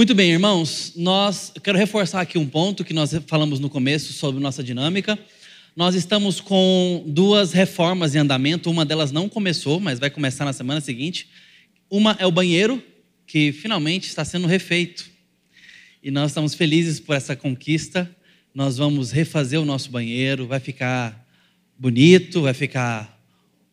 Muito 0.00 0.14
bem, 0.14 0.30
irmãos, 0.30 0.94
nós 0.96 1.52
quero 1.62 1.76
reforçar 1.76 2.22
aqui 2.22 2.38
um 2.38 2.46
ponto 2.46 2.86
que 2.86 2.94
nós 2.94 3.12
falamos 3.26 3.60
no 3.60 3.68
começo 3.68 4.14
sobre 4.14 4.40
nossa 4.40 4.64
dinâmica. 4.64 5.18
Nós 5.76 5.94
estamos 5.94 6.40
com 6.40 7.04
duas 7.06 7.52
reformas 7.52 8.14
em 8.14 8.18
andamento, 8.18 8.70
uma 8.70 8.86
delas 8.86 9.12
não 9.12 9.28
começou, 9.28 9.78
mas 9.78 9.98
vai 9.98 10.08
começar 10.08 10.46
na 10.46 10.54
semana 10.54 10.80
seguinte. 10.80 11.28
Uma 11.90 12.16
é 12.18 12.24
o 12.24 12.30
banheiro, 12.32 12.82
que 13.26 13.52
finalmente 13.52 14.08
está 14.08 14.24
sendo 14.24 14.46
refeito. 14.46 15.04
E 16.02 16.10
nós 16.10 16.30
estamos 16.30 16.54
felizes 16.54 16.98
por 16.98 17.14
essa 17.14 17.36
conquista. 17.36 18.10
Nós 18.54 18.78
vamos 18.78 19.10
refazer 19.10 19.60
o 19.60 19.66
nosso 19.66 19.90
banheiro, 19.90 20.46
vai 20.46 20.60
ficar 20.60 21.28
bonito, 21.78 22.40
vai 22.40 22.54
ficar 22.54 23.20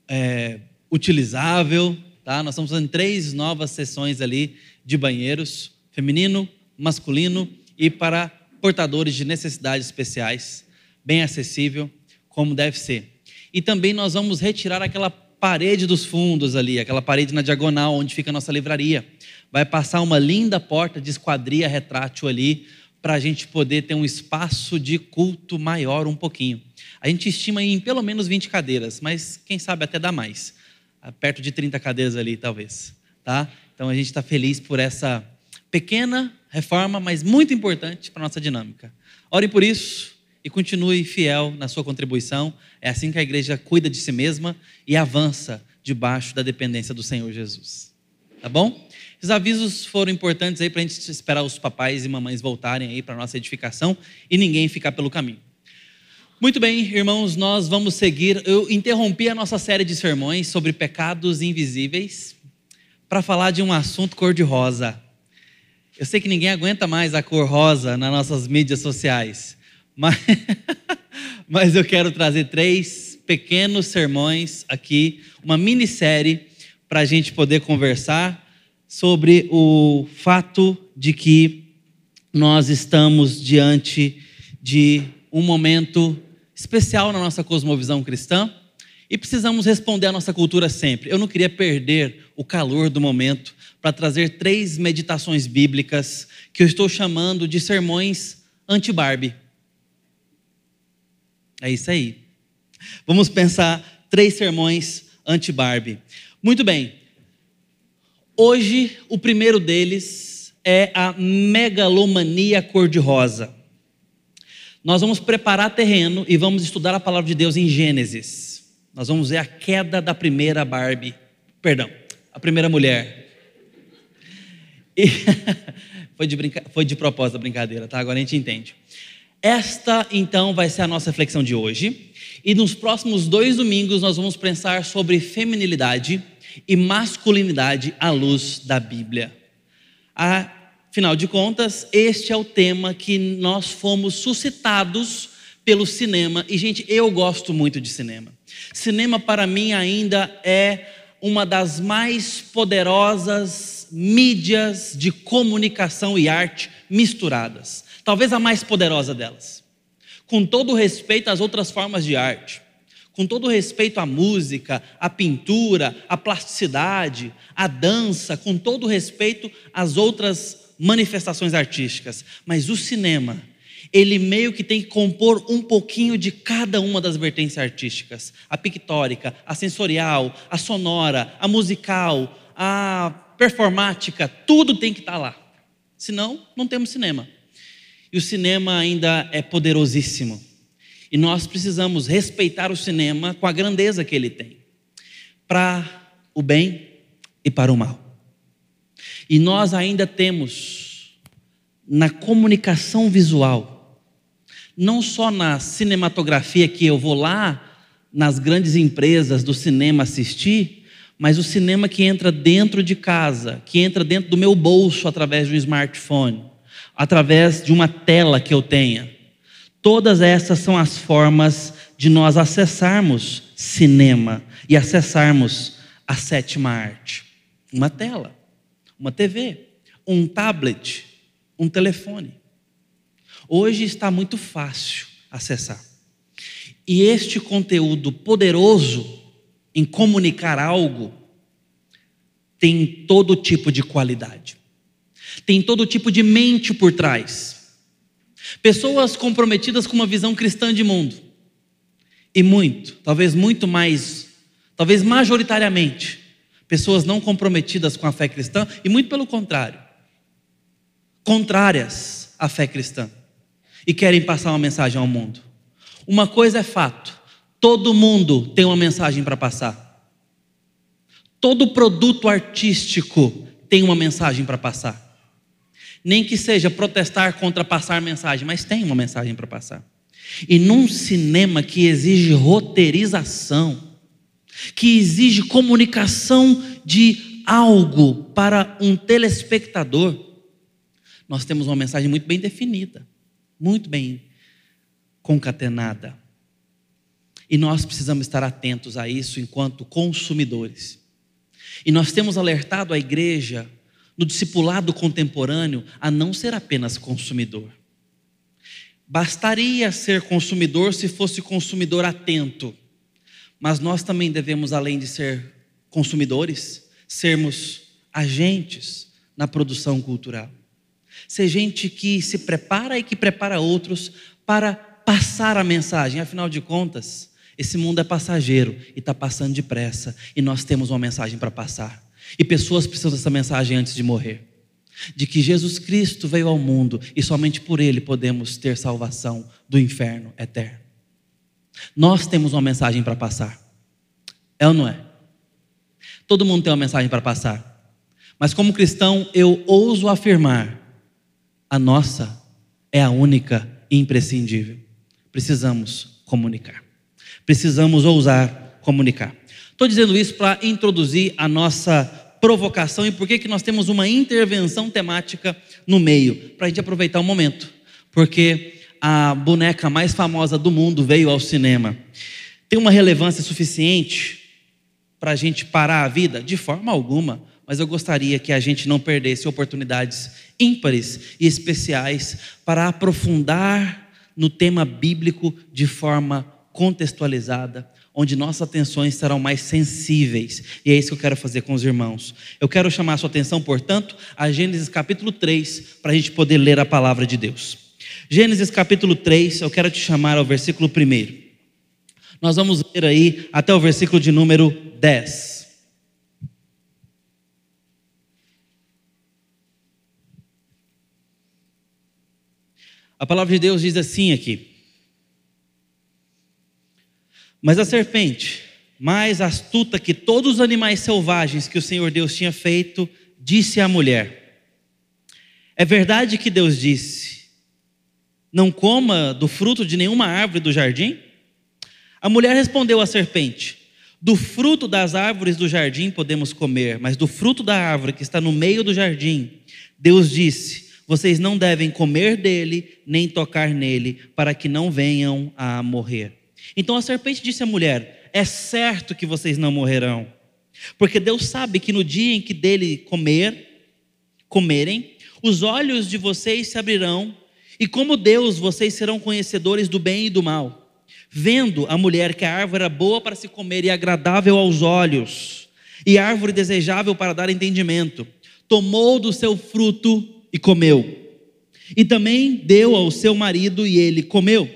é, 0.10 0.60
utilizável. 0.92 1.96
Tá? 2.26 2.44
Nós 2.44 2.54
estamos 2.54 2.70
fazendo 2.70 2.90
três 2.90 3.32
novas 3.32 3.72
sessões 3.72 4.20
ali 4.20 4.58
de 4.86 4.98
banheiros 4.98 5.77
feminino, 5.98 6.48
masculino 6.78 7.50
e 7.76 7.90
para 7.90 8.28
portadores 8.62 9.16
de 9.16 9.26
necessidades 9.26 9.88
especiais, 9.88 10.64
bem 11.04 11.24
acessível, 11.24 11.90
como 12.30 12.54
deve 12.54 12.78
ser. 12.78 13.20
E 13.52 13.64
também 13.64 13.94
nós 13.94 14.14
vamos 14.14 14.40
retirar 14.40 14.80
aquela 14.84 15.10
parede 15.10 15.88
dos 15.88 16.06
fundos 16.06 16.56
ali, 16.56 16.80
aquela 16.80 17.02
parede 17.02 17.34
na 17.34 17.42
diagonal 17.42 17.96
onde 17.96 18.14
fica 18.14 18.30
a 18.30 18.34
nossa 18.34 18.52
livraria. 18.52 19.08
Vai 19.52 19.66
passar 19.66 20.02
uma 20.02 20.20
linda 20.20 20.60
porta 20.60 21.02
de 21.02 21.10
esquadria 21.10 21.68
retrátil 21.68 22.28
ali, 22.28 22.68
para 23.02 23.16
a 23.16 23.20
gente 23.20 23.48
poder 23.48 23.84
ter 23.84 23.96
um 23.96 24.06
espaço 24.06 24.80
de 24.80 25.00
culto 25.00 25.58
maior 25.58 26.06
um 26.06 26.16
pouquinho. 26.16 26.62
A 27.02 27.08
gente 27.08 27.30
estima 27.30 27.64
em 27.64 27.80
pelo 27.80 28.04
menos 28.04 28.28
20 28.28 28.50
cadeiras, 28.50 29.02
mas 29.02 29.42
quem 29.44 29.58
sabe 29.58 29.86
até 29.86 29.98
dá 29.98 30.12
mais. 30.12 30.54
Perto 31.20 31.42
de 31.42 31.52
30 31.52 31.80
cadeiras 31.80 32.16
ali, 32.16 32.38
talvez. 32.38 32.96
Tá? 33.24 33.50
Então 33.74 33.90
a 33.90 33.96
gente 33.96 34.06
está 34.06 34.22
feliz 34.22 34.60
por 34.60 34.80
essa 34.80 35.28
Pequena 35.70 36.34
reforma, 36.50 37.00
mas 37.00 37.24
muito 37.24 37.54
importante 37.54 38.10
para 38.12 38.24
a 38.24 38.26
nossa 38.26 38.40
dinâmica. 38.40 38.94
Ore 39.30 39.48
por 39.48 39.64
isso 39.64 40.16
e 40.44 40.50
continue 40.50 41.04
fiel 41.04 41.54
na 41.58 41.68
sua 41.68 41.84
contribuição. 41.84 42.54
É 42.82 42.90
assim 42.90 43.12
que 43.12 43.20
a 43.20 43.22
igreja 43.22 43.58
cuida 43.58 43.90
de 43.90 43.98
si 43.98 44.12
mesma 44.12 44.56
e 44.88 44.96
avança 44.96 45.64
debaixo 45.84 46.34
da 46.34 46.42
dependência 46.42 46.94
do 46.94 47.04
Senhor 47.04 47.32
Jesus. 47.32 47.94
Tá 48.42 48.48
bom? 48.48 48.88
Os 49.22 49.32
avisos 49.32 49.86
foram 49.86 50.12
importantes 50.12 50.62
aí 50.62 50.70
para 50.70 50.82
a 50.82 50.86
gente 50.86 51.00
esperar 51.10 51.44
os 51.44 51.58
papais 51.58 52.06
e 52.06 52.08
mamães 52.08 52.40
voltarem 52.40 52.90
aí 52.90 53.02
para 53.02 53.16
a 53.16 53.18
nossa 53.18 53.36
edificação 53.36 53.98
e 54.30 54.38
ninguém 54.38 54.68
ficar 54.68 54.92
pelo 54.92 55.10
caminho. 55.10 55.40
Muito 56.40 56.60
bem, 56.60 56.82
irmãos, 56.82 57.36
nós 57.36 57.68
vamos 57.68 57.96
seguir. 57.96 58.44
Eu 58.46 58.70
interrompi 58.70 59.28
a 59.28 59.34
nossa 59.34 59.58
série 59.58 59.84
de 59.84 59.96
sermões 59.96 60.48
sobre 60.48 60.72
pecados 60.72 61.42
invisíveis 61.42 62.36
para 63.10 63.24
falar 63.24 63.50
de 63.50 63.64
um 63.64 63.74
assunto 63.74 64.16
cor-de-rosa. 64.16 65.02
Eu 66.00 66.06
sei 66.06 66.22
que 66.22 66.30
ninguém 66.30 66.50
aguenta 66.50 66.86
mais 66.86 67.16
a 67.16 67.24
cor 67.24 67.50
rosa 67.50 67.98
nas 67.98 68.12
nossas 68.12 68.48
mídias 68.48 68.82
sociais, 68.82 69.58
mas, 69.98 70.16
mas 71.50 71.76
eu 71.76 71.84
quero 71.84 72.12
trazer 72.12 72.50
três 72.50 73.18
pequenos 73.26 73.88
sermões 73.88 74.64
aqui, 74.70 75.22
uma 75.44 75.58
minissérie, 75.58 76.46
para 76.88 77.00
a 77.00 77.06
gente 77.06 77.34
poder 77.34 77.62
conversar 77.62 78.48
sobre 78.88 79.48
o 79.50 80.08
fato 80.18 80.78
de 80.96 81.14
que 81.14 81.64
nós 82.32 82.70
estamos 82.70 83.42
diante 83.42 84.22
de 84.62 85.02
um 85.32 85.42
momento 85.42 86.16
especial 86.54 87.12
na 87.12 87.18
nossa 87.18 87.44
cosmovisão 87.44 88.04
cristã 88.04 88.54
e 89.10 89.18
precisamos 89.18 89.66
responder 89.66 90.06
à 90.06 90.12
nossa 90.12 90.32
cultura 90.32 90.70
sempre. 90.70 91.10
Eu 91.10 91.18
não 91.18 91.28
queria 91.28 91.50
perder 91.50 92.28
o 92.36 92.44
calor 92.44 92.88
do 92.88 93.02
momento 93.02 93.56
para 93.88 93.94
trazer 93.94 94.38
três 94.38 94.78
meditações 94.78 95.48
bíblicas 95.48 96.28
que 96.52 96.62
eu 96.62 96.68
estou 96.68 96.90
chamando 96.90 97.48
de 97.48 97.58
sermões 97.58 98.44
anti-Barbie. 98.68 99.34
É 101.62 101.72
isso 101.72 101.90
aí. 101.90 102.18
Vamos 103.06 103.30
pensar 103.30 104.06
três 104.10 104.34
sermões 104.34 105.06
anti-Barbie. 105.26 106.00
Muito 106.44 106.66
bem. 106.66 106.96
Hoje, 108.36 108.98
o 109.08 109.18
primeiro 109.18 109.58
deles 109.58 110.54
é 110.66 110.92
a 110.94 111.14
megalomania 111.14 112.62
cor-de-rosa. 112.62 113.56
Nós 114.84 115.00
vamos 115.00 115.18
preparar 115.18 115.74
terreno 115.74 116.26
e 116.28 116.36
vamos 116.36 116.62
estudar 116.62 116.94
a 116.94 117.00
palavra 117.00 117.30
de 117.30 117.36
Deus 117.36 117.56
em 117.56 117.70
Gênesis. 117.70 118.66
Nós 118.94 119.08
vamos 119.08 119.30
ver 119.30 119.38
a 119.38 119.46
queda 119.46 120.02
da 120.02 120.14
primeira 120.14 120.66
Barbie, 120.66 121.16
perdão, 121.62 121.90
a 122.34 122.40
primeira 122.40 122.68
mulher. 122.68 123.27
E 124.98 125.08
foi, 126.18 126.26
de 126.26 126.36
brinca... 126.36 126.64
foi 126.74 126.84
de 126.84 126.96
propósito 126.96 127.36
a 127.36 127.40
brincadeira, 127.40 127.88
tá? 127.88 128.00
Agora 128.00 128.18
a 128.18 128.20
gente 128.20 128.36
entende. 128.36 128.74
Esta, 129.42 130.08
então, 130.12 130.54
vai 130.54 130.68
ser 130.70 130.82
a 130.82 130.88
nossa 130.88 131.12
reflexão 131.12 131.44
de 131.44 131.54
hoje. 131.54 132.12
E 132.44 132.56
nos 132.56 132.74
próximos 132.74 133.28
dois 133.28 133.58
domingos 133.58 134.02
nós 134.02 134.18
vamos 134.18 134.36
pensar 134.36 134.84
sobre 134.84 135.20
feminilidade 135.20 136.24
e 136.68 136.76
masculinidade 136.76 137.94
à 138.00 138.10
luz 138.10 138.60
da 138.60 138.80
Bíblia. 138.80 139.32
Afinal 140.16 141.16
de 141.16 141.28
contas, 141.28 141.88
este 141.94 142.32
é 142.32 142.36
o 142.36 142.44
tema 142.44 142.94
que 142.94 143.20
nós 143.20 143.70
fomos 143.70 144.16
suscitados 144.16 145.30
pelo 145.64 145.86
cinema. 145.86 146.44
E, 146.50 146.58
gente, 146.58 146.84
eu 146.88 147.12
gosto 147.12 147.54
muito 147.54 147.80
de 147.80 147.90
cinema. 147.90 148.32
Cinema, 148.74 149.20
para 149.20 149.46
mim, 149.46 149.74
ainda 149.74 150.32
é 150.44 150.88
uma 151.22 151.46
das 151.46 151.80
mais 151.80 152.42
poderosas 152.42 153.77
mídias 153.92 154.94
de 154.96 155.12
comunicação 155.12 156.18
e 156.18 156.28
arte 156.28 156.70
misturadas. 156.90 157.84
Talvez 158.04 158.32
a 158.34 158.40
mais 158.40 158.64
poderosa 158.64 159.14
delas. 159.14 159.64
Com 160.26 160.46
todo 160.46 160.74
respeito 160.74 161.30
às 161.30 161.40
outras 161.40 161.72
formas 161.72 162.04
de 162.04 162.16
arte, 162.16 162.62
com 163.14 163.26
todo 163.26 163.48
respeito 163.48 164.00
à 164.00 164.06
música, 164.06 164.84
à 165.00 165.10
pintura, 165.10 165.96
à 166.08 166.16
plasticidade, 166.16 167.34
à 167.56 167.66
dança, 167.66 168.38
com 168.38 168.58
todo 168.58 168.86
respeito 168.86 169.50
às 169.74 169.98
outras 169.98 170.68
manifestações 170.78 171.56
artísticas, 171.56 172.24
mas 172.46 172.70
o 172.70 172.78
cinema, 172.78 173.42
ele 173.92 174.20
meio 174.20 174.54
que 174.54 174.64
tem 174.64 174.82
que 174.82 174.88
compor 174.88 175.44
um 175.50 175.62
pouquinho 175.62 176.18
de 176.18 176.32
cada 176.32 176.80
uma 176.80 177.02
das 177.02 177.18
vertentes 177.18 177.58
artísticas: 177.58 178.34
a 178.50 178.58
pictórica, 178.58 179.34
a 179.46 179.56
sensorial, 179.56 180.36
a 180.50 180.58
sonora, 180.58 181.34
a 181.40 181.48
musical, 181.48 182.38
a 182.58 183.14
performática, 183.38 184.28
tudo 184.28 184.80
tem 184.80 184.92
que 184.92 185.02
estar 185.02 185.18
lá. 185.18 185.38
Senão, 185.96 186.48
não 186.58 186.68
temos 186.68 186.90
cinema. 186.90 187.28
E 188.12 188.18
o 188.18 188.22
cinema 188.22 188.78
ainda 188.78 189.30
é 189.32 189.44
poderosíssimo. 189.44 190.44
E 191.12 191.18
nós 191.18 191.46
precisamos 191.46 192.08
respeitar 192.08 192.72
o 192.72 192.76
cinema 192.76 193.36
com 193.36 193.46
a 193.46 193.52
grandeza 193.52 194.04
que 194.04 194.16
ele 194.16 194.30
tem 194.30 194.58
para 195.48 196.10
o 196.34 196.42
bem 196.42 196.88
e 197.46 197.52
para 197.52 197.72
o 197.72 197.78
mal. 197.78 198.00
E 199.30 199.38
nós 199.38 199.74
ainda 199.74 200.08
temos 200.08 201.20
na 201.88 202.10
comunicação 202.10 203.10
visual, 203.10 204.04
não 204.76 205.02
só 205.02 205.32
na 205.32 205.60
cinematografia 205.60 206.68
que 206.68 206.86
eu 206.86 206.98
vou 206.98 207.14
lá 207.14 207.64
nas 208.12 208.40
grandes 208.40 208.76
empresas 208.76 209.44
do 209.44 209.54
cinema 209.54 210.04
assistir, 210.04 210.77
mas 211.18 211.38
o 211.38 211.44
cinema 211.44 211.90
que 211.90 212.04
entra 212.04 212.32
dentro 212.32 212.84
de 212.84 212.96
casa, 212.96 213.62
que 213.66 213.80
entra 213.80 214.04
dentro 214.04 214.30
do 214.30 214.38
meu 214.38 214.54
bolso 214.54 215.08
através 215.08 215.48
de 215.48 215.54
um 215.54 215.58
smartphone, 215.58 216.46
através 216.96 217.64
de 217.64 217.72
uma 217.72 217.88
tela 217.88 218.40
que 218.40 218.54
eu 218.54 218.62
tenha. 218.62 219.10
Todas 219.82 220.22
essas 220.22 220.60
são 220.60 220.78
as 220.78 220.98
formas 220.98 221.74
de 221.98 222.10
nós 222.10 222.38
acessarmos 222.38 223.44
cinema 223.56 224.44
e 224.70 224.78
acessarmos 224.78 225.78
a 226.08 226.16
sétima 226.16 226.70
arte. 226.70 227.26
Uma 227.74 227.90
tela, 227.90 228.36
uma 229.00 229.12
TV, 229.12 229.68
um 230.06 230.28
tablet, 230.28 231.06
um 231.58 231.68
telefone. 231.68 232.34
Hoje 233.50 233.84
está 233.84 234.12
muito 234.12 234.38
fácil 234.38 235.08
acessar. 235.32 235.84
E 236.88 237.02
este 237.02 237.40
conteúdo 237.40 238.12
poderoso 238.12 239.27
em 239.78 239.86
comunicar 239.86 240.58
algo 240.58 241.14
tem 242.58 243.06
todo 243.08 243.36
tipo 243.36 243.72
de 243.72 243.84
qualidade, 243.84 244.58
tem 245.46 245.62
todo 245.62 245.86
tipo 245.86 246.12
de 246.12 246.24
mente 246.24 246.74
por 246.74 246.92
trás. 246.92 247.78
Pessoas 248.60 249.16
comprometidas 249.16 249.86
com 249.86 249.94
uma 249.96 250.08
visão 250.08 250.34
cristã 250.34 250.74
de 250.74 250.84
mundo, 250.84 251.16
e 252.34 252.42
muito, 252.42 252.94
talvez 253.04 253.36
muito 253.36 253.68
mais, 253.68 254.30
talvez 254.76 255.04
majoritariamente, 255.04 256.22
pessoas 256.68 257.04
não 257.04 257.22
comprometidas 257.22 257.96
com 257.96 258.08
a 258.08 258.12
fé 258.12 258.28
cristã, 258.28 258.68
e 258.84 258.90
muito 258.90 259.10
pelo 259.10 259.28
contrário, 259.28 259.80
contrárias 261.24 262.34
à 262.40 262.50
fé 262.50 262.66
cristã, 262.66 263.12
e 263.86 263.94
querem 263.94 264.22
passar 264.22 264.50
uma 264.50 264.58
mensagem 264.58 265.00
ao 265.00 265.06
mundo. 265.06 265.40
Uma 266.08 266.28
coisa 266.28 266.60
é 266.60 266.64
fato: 266.64 267.16
Todo 267.60 267.94
mundo 267.94 268.48
tem 268.50 268.66
uma 268.66 268.76
mensagem 268.76 269.24
para 269.24 269.36
passar. 269.36 269.88
Todo 271.40 271.68
produto 271.68 272.28
artístico 272.28 273.48
tem 273.70 273.84
uma 273.84 273.96
mensagem 273.96 274.46
para 274.46 274.58
passar. 274.58 275.06
nem 276.04 276.24
que 276.24 276.38
seja 276.38 276.70
protestar 276.70 277.34
contra 277.38 277.66
passar 277.66 278.02
mensagem, 278.02 278.46
mas 278.48 278.64
tem 278.64 278.82
uma 278.84 278.96
mensagem 278.96 279.36
para 279.36 279.46
passar. 279.46 279.86
E 280.48 280.58
num 280.58 280.88
cinema 280.88 281.62
que 281.62 281.86
exige 281.86 282.32
roteirização, 282.32 283.78
que 284.74 284.98
exige 284.98 285.44
comunicação 285.44 286.64
de 286.86 287.44
algo 287.46 288.24
para 288.34 288.78
um 288.80 288.96
telespectador, 288.96 290.18
nós 291.28 291.44
temos 291.44 291.68
uma 291.68 291.76
mensagem 291.76 292.10
muito 292.10 292.26
bem 292.26 292.40
definida, 292.40 293.06
muito 293.60 293.90
bem 293.90 294.22
concatenada. 295.22 296.18
E 297.50 297.58
nós 297.58 297.86
precisamos 297.86 298.28
estar 298.28 298.44
atentos 298.44 298.98
a 298.98 299.08
isso 299.08 299.40
enquanto 299.40 299.86
consumidores. 299.86 301.00
E 301.86 301.92
nós 301.92 302.12
temos 302.12 302.38
alertado 302.38 302.94
a 302.94 303.00
igreja 303.00 303.70
no 304.18 304.26
discipulado 304.26 304.94
contemporâneo 304.94 305.86
a 306.02 306.10
não 306.10 306.34
ser 306.34 306.54
apenas 306.54 306.98
consumidor. 306.98 307.72
Bastaria 309.08 309.92
ser 309.92 310.24
consumidor 310.24 310.94
se 310.94 311.08
fosse 311.08 311.42
consumidor 311.42 312.04
atento, 312.04 312.76
mas 313.60 313.80
nós 313.80 314.04
também 314.04 314.32
devemos, 314.32 314.74
além 314.74 315.00
de 315.00 315.08
ser 315.08 315.54
consumidores, 315.90 316.90
sermos 317.08 317.84
agentes 318.12 319.14
na 319.36 319.48
produção 319.48 320.02
cultural. 320.02 320.50
Ser 321.28 321.48
gente 321.48 321.90
que 321.90 322.22
se 322.22 322.40
prepara 322.40 323.00
e 323.00 323.04
que 323.04 323.16
prepara 323.16 323.60
outros 323.60 324.12
para 324.46 324.76
passar 324.76 325.56
a 325.56 325.64
mensagem, 325.64 326.20
afinal 326.20 326.50
de 326.50 326.60
contas, 326.60 327.30
esse 327.58 327.78
mundo 327.78 328.00
é 328.00 328.04
passageiro 328.04 328.76
e 328.96 329.00
está 329.00 329.14
passando 329.14 329.54
depressa, 329.54 330.16
e 330.36 330.42
nós 330.42 330.64
temos 330.64 330.90
uma 330.92 331.00
mensagem 331.00 331.40
para 331.40 331.50
passar. 331.50 332.06
E 332.38 332.44
pessoas 332.44 332.86
precisam 332.86 333.12
dessa 333.12 333.30
mensagem 333.30 333.78
antes 333.78 333.96
de 333.96 334.04
morrer. 334.04 334.44
De 335.16 335.26
que 335.26 335.42
Jesus 335.42 335.80
Cristo 335.80 336.28
veio 336.28 336.48
ao 336.48 336.58
mundo 336.58 337.00
e 337.16 337.22
somente 337.22 337.62
por 337.62 337.80
Ele 337.80 338.02
podemos 338.02 338.58
ter 338.58 338.78
salvação 338.78 339.48
do 339.70 339.80
inferno 339.80 340.34
eterno. 340.38 340.80
Nós 341.96 342.26
temos 342.26 342.54
uma 342.54 342.62
mensagem 342.62 343.04
para 343.04 343.16
passar. 343.16 343.60
É 344.60 344.68
ou 344.68 344.74
não 344.74 344.88
é? 344.88 345.00
Todo 346.28 346.46
mundo 346.46 346.64
tem 346.64 346.72
uma 346.72 346.78
mensagem 346.78 347.10
para 347.10 347.22
passar. 347.22 347.96
Mas 348.40 348.54
como 348.54 348.74
cristão, 348.74 349.30
eu 349.34 349.64
ouso 349.68 350.08
afirmar: 350.08 350.80
a 351.70 351.78
nossa 351.78 352.42
é 352.92 353.02
a 353.02 353.10
única 353.10 353.70
e 353.90 353.98
imprescindível. 353.98 354.78
Precisamos 355.32 356.22
comunicar. 356.26 356.87
Precisamos 357.48 358.04
ousar 358.04 358.80
comunicar. 358.82 359.34
Estou 359.72 359.88
dizendo 359.88 360.18
isso 360.18 360.34
para 360.34 360.60
introduzir 360.62 361.34
a 361.38 361.48
nossa 361.48 362.04
provocação 362.42 363.08
e 363.08 363.12
por 363.12 363.26
que, 363.26 363.40
que 363.40 363.48
nós 363.48 363.62
temos 363.62 363.88
uma 363.88 364.06
intervenção 364.06 364.90
temática 364.90 365.56
no 365.88 365.98
meio, 365.98 366.36
para 366.58 366.68
a 366.68 366.70
gente 366.70 366.82
aproveitar 366.82 367.22
o 367.22 367.24
momento, 367.24 367.74
porque 368.12 368.74
a 369.00 369.34
boneca 369.34 369.90
mais 369.90 370.14
famosa 370.14 370.58
do 370.58 370.70
mundo 370.70 371.06
veio 371.06 371.30
ao 371.30 371.40
cinema. 371.40 371.98
Tem 372.68 372.78
uma 372.78 372.92
relevância 372.92 373.42
suficiente 373.42 374.40
para 375.18 375.32
a 375.32 375.36
gente 375.36 375.64
parar 375.64 376.04
a 376.04 376.10
vida? 376.10 376.44
De 376.44 376.58
forma 376.58 376.92
alguma, 376.92 377.42
mas 377.66 377.80
eu 377.80 377.88
gostaria 377.88 378.38
que 378.40 378.52
a 378.52 378.60
gente 378.60 378.90
não 378.90 379.00
perdesse 379.00 379.48
oportunidades 379.48 380.32
ímpares 380.60 381.38
e 381.40 381.48
especiais 381.48 382.40
para 382.66 382.90
aprofundar 382.90 384.12
no 384.36 384.50
tema 384.50 384.84
bíblico 384.84 385.56
de 385.72 385.88
forma 385.88 386.57
contextualizada, 386.78 387.90
onde 388.14 388.36
nossas 388.36 388.62
atenções 388.62 389.16
serão 389.16 389.40
mais 389.40 389.62
sensíveis. 389.62 390.62
E 390.86 390.92
é 390.92 390.96
isso 390.96 391.08
que 391.08 391.16
eu 391.16 391.18
quero 391.18 391.36
fazer 391.36 391.62
com 391.62 391.74
os 391.74 391.84
irmãos. 391.84 392.36
Eu 392.62 392.70
quero 392.70 392.92
chamar 392.92 393.14
a 393.14 393.18
sua 393.18 393.32
atenção, 393.32 393.60
portanto, 393.60 394.16
a 394.38 394.52
Gênesis 394.52 394.88
capítulo 394.88 395.32
3, 395.32 395.98
para 396.04 396.12
a 396.12 396.16
gente 396.16 396.32
poder 396.34 396.60
ler 396.60 396.80
a 396.80 396.86
palavra 396.86 397.26
de 397.26 397.36
Deus. 397.36 397.80
Gênesis 398.30 398.70
capítulo 398.70 399.16
3, 399.16 399.62
eu 399.62 399.72
quero 399.72 399.90
te 399.90 399.98
chamar 400.00 400.38
ao 400.38 400.46
versículo 400.46 400.88
1. 400.88 401.48
Nós 402.40 402.58
vamos 402.58 402.84
ler 402.94 403.06
aí 403.06 403.50
até 403.52 403.74
o 403.74 403.80
versículo 403.80 404.20
de 404.20 404.32
número 404.32 404.70
10. 405.00 405.58
A 413.18 413.26
palavra 413.26 413.52
de 413.52 413.60
Deus 413.60 413.82
diz 413.82 413.98
assim 413.98 414.32
aqui: 414.32 414.67
mas 417.62 417.80
a 417.80 417.86
serpente, 417.86 418.64
mais 419.00 419.42
astuta 419.42 420.00
que 420.00 420.14
todos 420.14 420.56
os 420.56 420.62
animais 420.62 421.00
selvagens 421.00 421.68
que 421.68 421.78
o 421.78 421.82
Senhor 421.82 422.10
Deus 422.12 422.36
tinha 422.36 422.52
feito, 422.52 423.08
disse 423.40 423.80
à 423.80 423.88
mulher: 423.88 424.62
É 425.76 425.86
verdade 425.86 426.38
que 426.38 426.50
Deus 426.50 426.80
disse: 426.80 427.46
Não 428.52 428.72
coma 428.72 429.34
do 429.34 429.48
fruto 429.48 429.86
de 429.86 429.98
nenhuma 429.98 430.26
árvore 430.26 430.60
do 430.60 430.72
jardim? 430.72 431.18
A 432.22 432.30
mulher 432.30 432.56
respondeu 432.56 433.00
à 433.00 433.06
serpente: 433.06 433.78
Do 434.22 434.36
fruto 434.36 434.88
das 434.88 435.16
árvores 435.16 435.56
do 435.56 435.68
jardim 435.68 436.10
podemos 436.10 436.54
comer, 436.54 437.00
mas 437.00 437.16
do 437.16 437.28
fruto 437.28 437.64
da 437.64 437.76
árvore 437.76 438.14
que 438.14 438.24
está 438.24 438.42
no 438.42 438.52
meio 438.52 438.84
do 438.84 438.94
jardim, 438.94 439.52
Deus 439.98 440.32
disse: 440.32 440.88
Vocês 441.08 441.40
não 441.40 441.58
devem 441.58 441.92
comer 441.92 442.38
dele, 442.38 443.00
nem 443.06 443.28
tocar 443.28 443.70
nele, 443.70 444.20
para 444.36 444.54
que 444.54 444.68
não 444.68 444.90
venham 444.92 445.54
a 445.56 445.84
morrer. 445.84 446.37
Então 446.76 446.96
a 446.96 447.02
serpente 447.02 447.42
disse 447.42 447.64
à 447.64 447.66
mulher: 447.66 448.30
É 448.34 448.44
certo 448.44 449.16
que 449.16 449.26
vocês 449.26 449.58
não 449.58 449.72
morrerão, 449.72 450.28
porque 450.98 451.20
Deus 451.20 451.46
sabe 451.46 451.80
que 451.80 451.94
no 451.94 452.04
dia 452.04 452.36
em 452.36 452.42
que 452.42 452.54
dele 452.54 452.98
comer, 452.98 453.68
comerem, 454.50 455.16
os 455.44 455.64
olhos 455.64 456.10
de 456.10 456.18
vocês 456.18 456.68
se 456.68 456.78
abrirão, 456.78 457.36
e 457.80 457.88
como 457.88 458.18
Deus, 458.18 458.58
vocês 458.58 458.94
serão 458.94 459.20
conhecedores 459.20 459.88
do 459.88 460.00
bem 460.00 460.26
e 460.26 460.30
do 460.30 460.42
mal. 460.42 460.92
Vendo 461.30 461.86
a 461.90 461.98
mulher 461.98 462.34
que 462.34 462.46
a 462.46 462.56
árvore 462.56 462.84
era 462.84 462.90
boa 462.90 463.22
para 463.22 463.36
se 463.36 463.48
comer 463.48 463.86
e 463.86 463.90
agradável 463.90 464.58
aos 464.58 464.82
olhos, 464.82 465.70
e 466.06 466.18
árvore 466.18 466.52
desejável 466.52 467.14
para 467.14 467.34
dar 467.34 467.50
entendimento, 467.50 468.26
tomou 468.68 469.20
do 469.20 469.32
seu 469.32 469.56
fruto 469.56 470.28
e 470.52 470.58
comeu. 470.58 471.26
E 471.96 472.04
também 472.04 472.56
deu 472.56 472.96
ao 472.96 473.12
seu 473.12 473.36
marido 473.36 473.86
e 473.86 473.98
ele 473.98 474.24
comeu. 474.24 474.70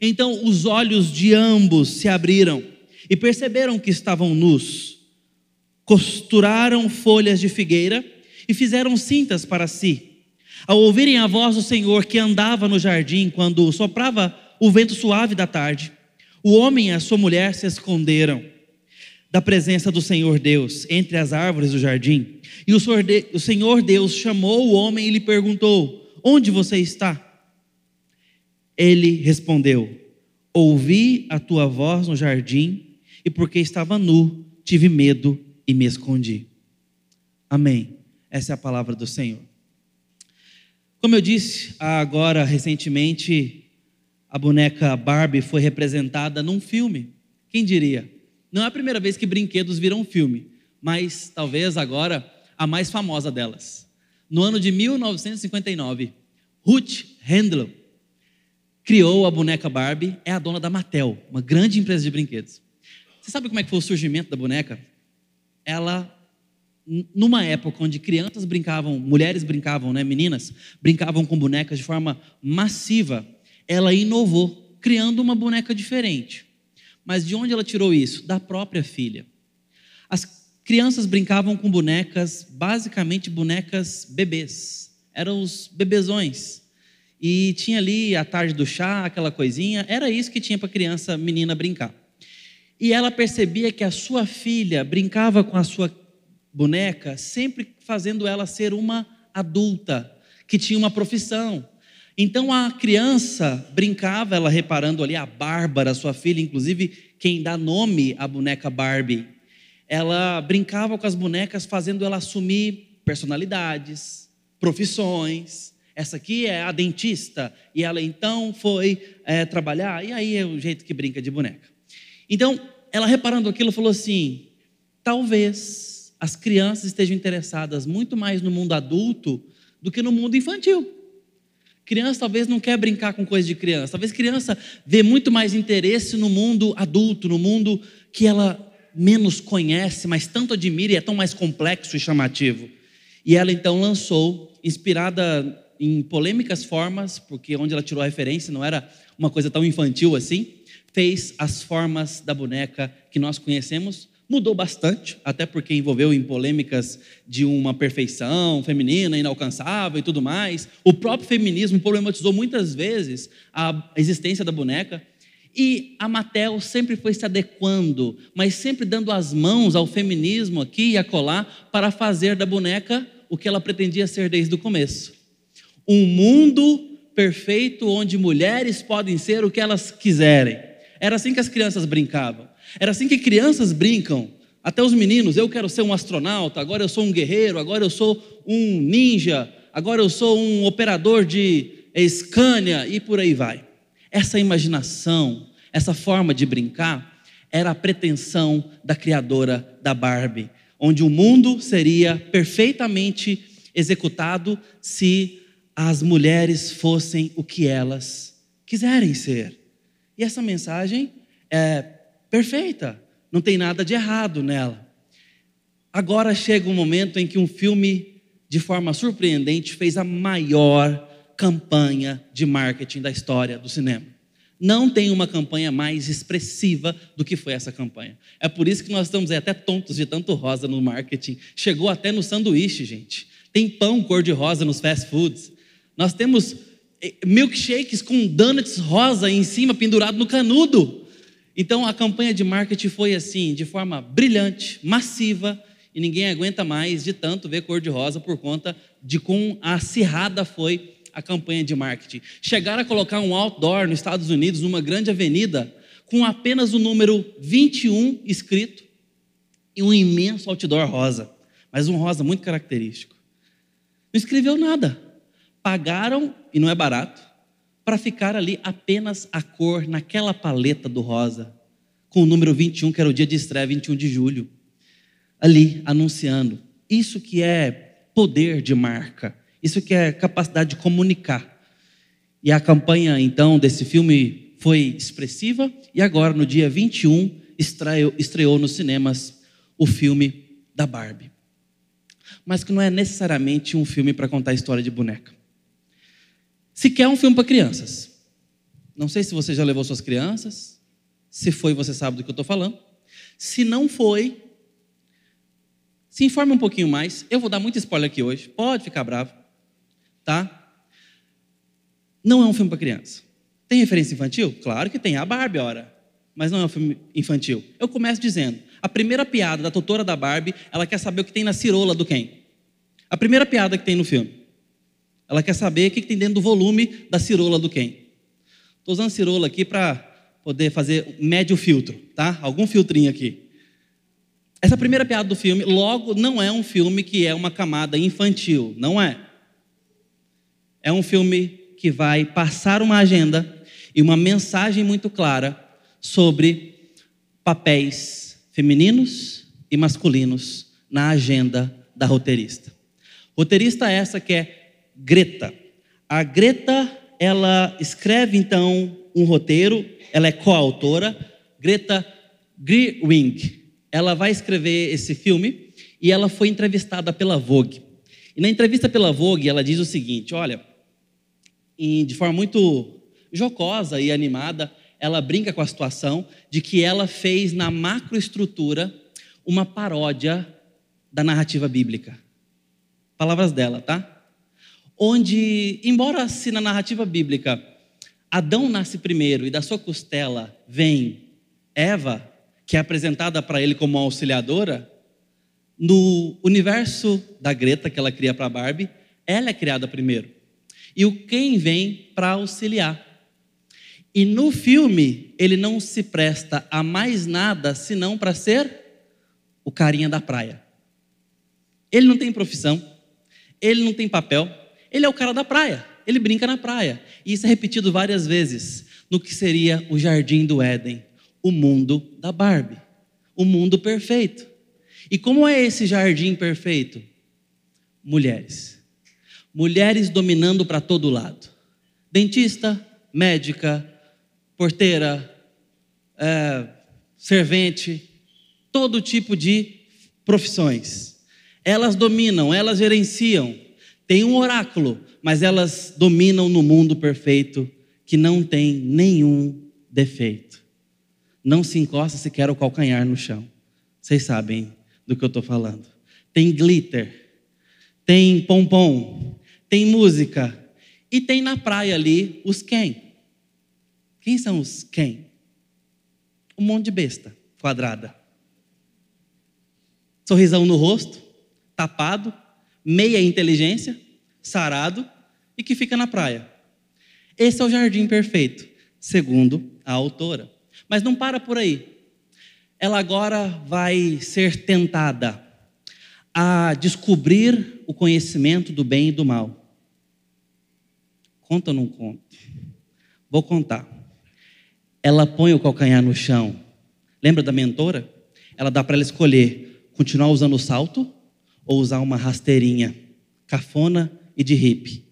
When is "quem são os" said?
464.20-464.82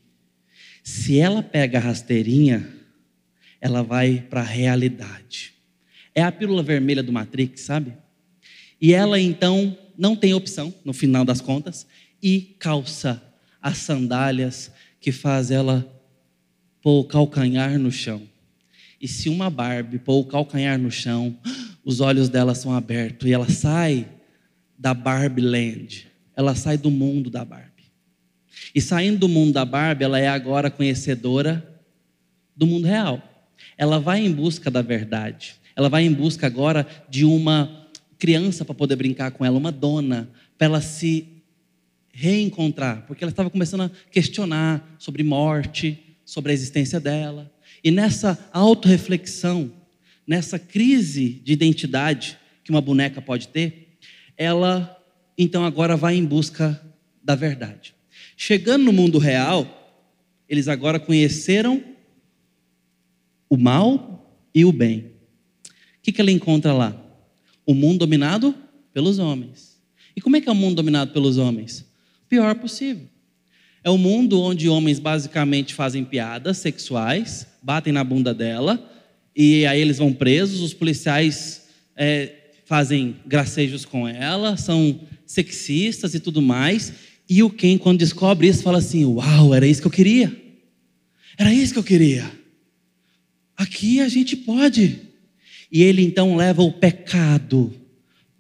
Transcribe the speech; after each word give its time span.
Se 0.83 1.19
ela 1.19 1.43
pega 1.43 1.79
a 1.79 1.81
rasteirinha, 1.81 2.69
ela 3.61 3.83
vai 3.83 4.27
para 4.29 4.41
a 4.41 4.45
realidade. 4.45 5.55
É 6.15 6.23
a 6.23 6.33
pílula 6.33 6.63
vermelha 6.63 7.03
do 7.03 7.13
Matrix, 7.13 7.63
sabe? 7.63 7.93
E 8.81 8.93
ela 8.93 9.21
então 9.21 9.79
não 9.97 10.17
tem 10.17 10.35
opção, 10.35 10.75
no 10.85 10.93
final 10.93 11.25
das 11.25 11.41
contas, 11.41 11.87
e 12.23 12.57
calça 12.59 13.23
as 13.61 13.79
sandálias 13.79 14.73
que 15.01 15.13
faz 15.13 15.51
ela 15.51 15.89
pôr 16.83 17.01
o 17.01 17.05
calcanhar 17.05 17.79
no 17.79 17.93
chão. 17.93 18.23
E 19.01 19.07
se 19.07 19.29
uma 19.29 19.49
Barbie 19.49 19.99
pôr 19.99 20.21
o 20.21 20.25
calcanhar 20.25 20.79
no 20.79 20.91
chão, 20.91 21.37
os 21.85 22.01
olhos 22.01 22.29
dela 22.29 22.55
são 22.55 22.75
abertos 22.75 23.29
e 23.29 23.33
ela 23.33 23.49
sai 23.49 24.09
da 24.79 24.93
Barbie 24.93 25.43
Land, 25.43 26.12
ela 26.37 26.55
sai 26.55 26.77
do 26.77 26.91
mundo 26.91 27.31
da 27.31 27.45
Barbie. 27.45 27.73
E 28.75 28.81
saindo 28.81 29.19
do 29.19 29.29
mundo 29.29 29.53
da 29.53 29.65
Barbie, 29.65 30.05
ela 30.05 30.19
é 30.19 30.29
agora 30.29 30.71
conhecedora 30.71 31.67
do 32.57 32.67
mundo 32.67 32.87
real. 32.87 33.23
Ela 33.77 33.99
vai 33.99 34.25
em 34.25 34.33
busca 34.33 34.71
da 34.71 34.83
verdade. 34.83 35.55
Ela 35.75 35.89
vai 35.89 36.05
em 36.05 36.13
busca 36.13 36.47
agora 36.47 36.87
de 37.09 37.25
uma 37.25 37.89
criança 38.19 38.65
para 38.65 38.75
poder 38.75 38.97
brincar 38.97 39.33
com 39.33 39.45
ela, 39.45 39.59
uma 39.59 39.73
dona, 39.73 40.31
para 40.57 40.67
ela 40.67 40.81
se 40.81 41.29
reencontrar, 42.13 43.05
porque 43.07 43.25
ela 43.25 43.31
estava 43.31 43.49
começando 43.51 43.83
a 43.83 43.91
questionar 44.11 44.97
sobre 44.99 45.23
morte, 45.23 45.99
sobre 46.25 46.53
a 46.53 46.55
existência 46.55 47.01
dela. 47.01 47.51
E 47.83 47.91
nessa 47.91 48.39
autorreflexão, 48.53 49.73
nessa 50.27 50.59
crise 50.59 51.41
de 51.43 51.53
identidade 51.53 52.39
que 52.63 52.71
uma 52.71 52.81
boneca 52.81 53.21
pode 53.21 53.49
ter, 53.49 53.97
ela 54.37 54.92
então 55.37 55.65
agora 55.65 55.97
vai 55.97 56.17
em 56.17 56.25
busca 56.25 56.81
da 57.23 57.35
verdade. 57.35 57.95
Chegando 58.37 58.85
no 58.85 58.93
mundo 58.93 59.19
real, 59.19 60.01
eles 60.49 60.69
agora 60.69 60.99
conheceram 60.99 61.83
o 63.49 63.57
mal 63.57 64.37
e 64.55 64.65
o 64.65 64.73
bem. 64.73 64.99
O 64.99 66.03
que, 66.03 66.13
que 66.13 66.21
ela 66.21 66.31
encontra 66.31 66.73
lá? 66.73 66.97
O 67.65 67.75
mundo 67.75 68.01
dominado 68.01 68.55
pelos 68.93 69.19
homens. 69.19 69.81
E 70.17 70.21
como 70.21 70.37
é 70.37 70.41
que 70.41 70.49
é 70.49 70.53
o 70.53 70.55
mundo 70.55 70.77
dominado 70.77 71.13
pelos 71.13 71.39
homens? 71.39 71.87
Pior 72.29 72.55
possível. 72.57 73.07
É 73.85 73.91
o 73.91 73.95
um 73.95 73.99
mundo 73.99 74.41
onde 74.41 74.69
homens 74.69 74.99
basicamente 74.99 75.75
fazem 75.75 76.05
piadas 76.05 76.59
sexuais, 76.59 77.47
batem 77.63 77.93
na 77.93 78.05
bunda 78.05 78.33
dela, 78.33 78.91
e 79.35 79.67
aí 79.67 79.81
eles 79.81 79.99
vão 79.99 80.13
presos, 80.13 80.61
os 80.61 80.75
policiais 80.75 81.69
é, 81.97 82.42
fazem 82.73 83.17
gracejos 83.27 83.85
com 83.85 84.09
ela, 84.09 84.57
são 84.57 84.99
sexistas 85.27 86.15
e 86.15 86.21
tudo 86.21 86.41
mais, 86.41 86.91
e 87.29 87.43
o 87.43 87.51
Ken, 87.51 87.77
quando 87.77 87.99
descobre 87.99 88.49
isso, 88.49 88.63
fala 88.63 88.79
assim: 88.79 89.05
Uau, 89.05 89.55
era 89.55 89.67
isso 89.67 89.83
que 89.83 89.87
eu 89.89 89.93
queria. 89.93 90.35
Era 91.37 91.53
isso 91.53 91.75
que 91.75 91.79
eu 91.79 91.85
queria. 91.85 92.33
Aqui 93.59 94.01
a 94.01 94.09
gente 94.09 94.35
pode. 94.35 95.01
E 95.71 95.83
ele 95.83 96.03
então 96.03 96.35
leva 96.35 96.63
o 96.63 96.73
pecado 96.73 97.75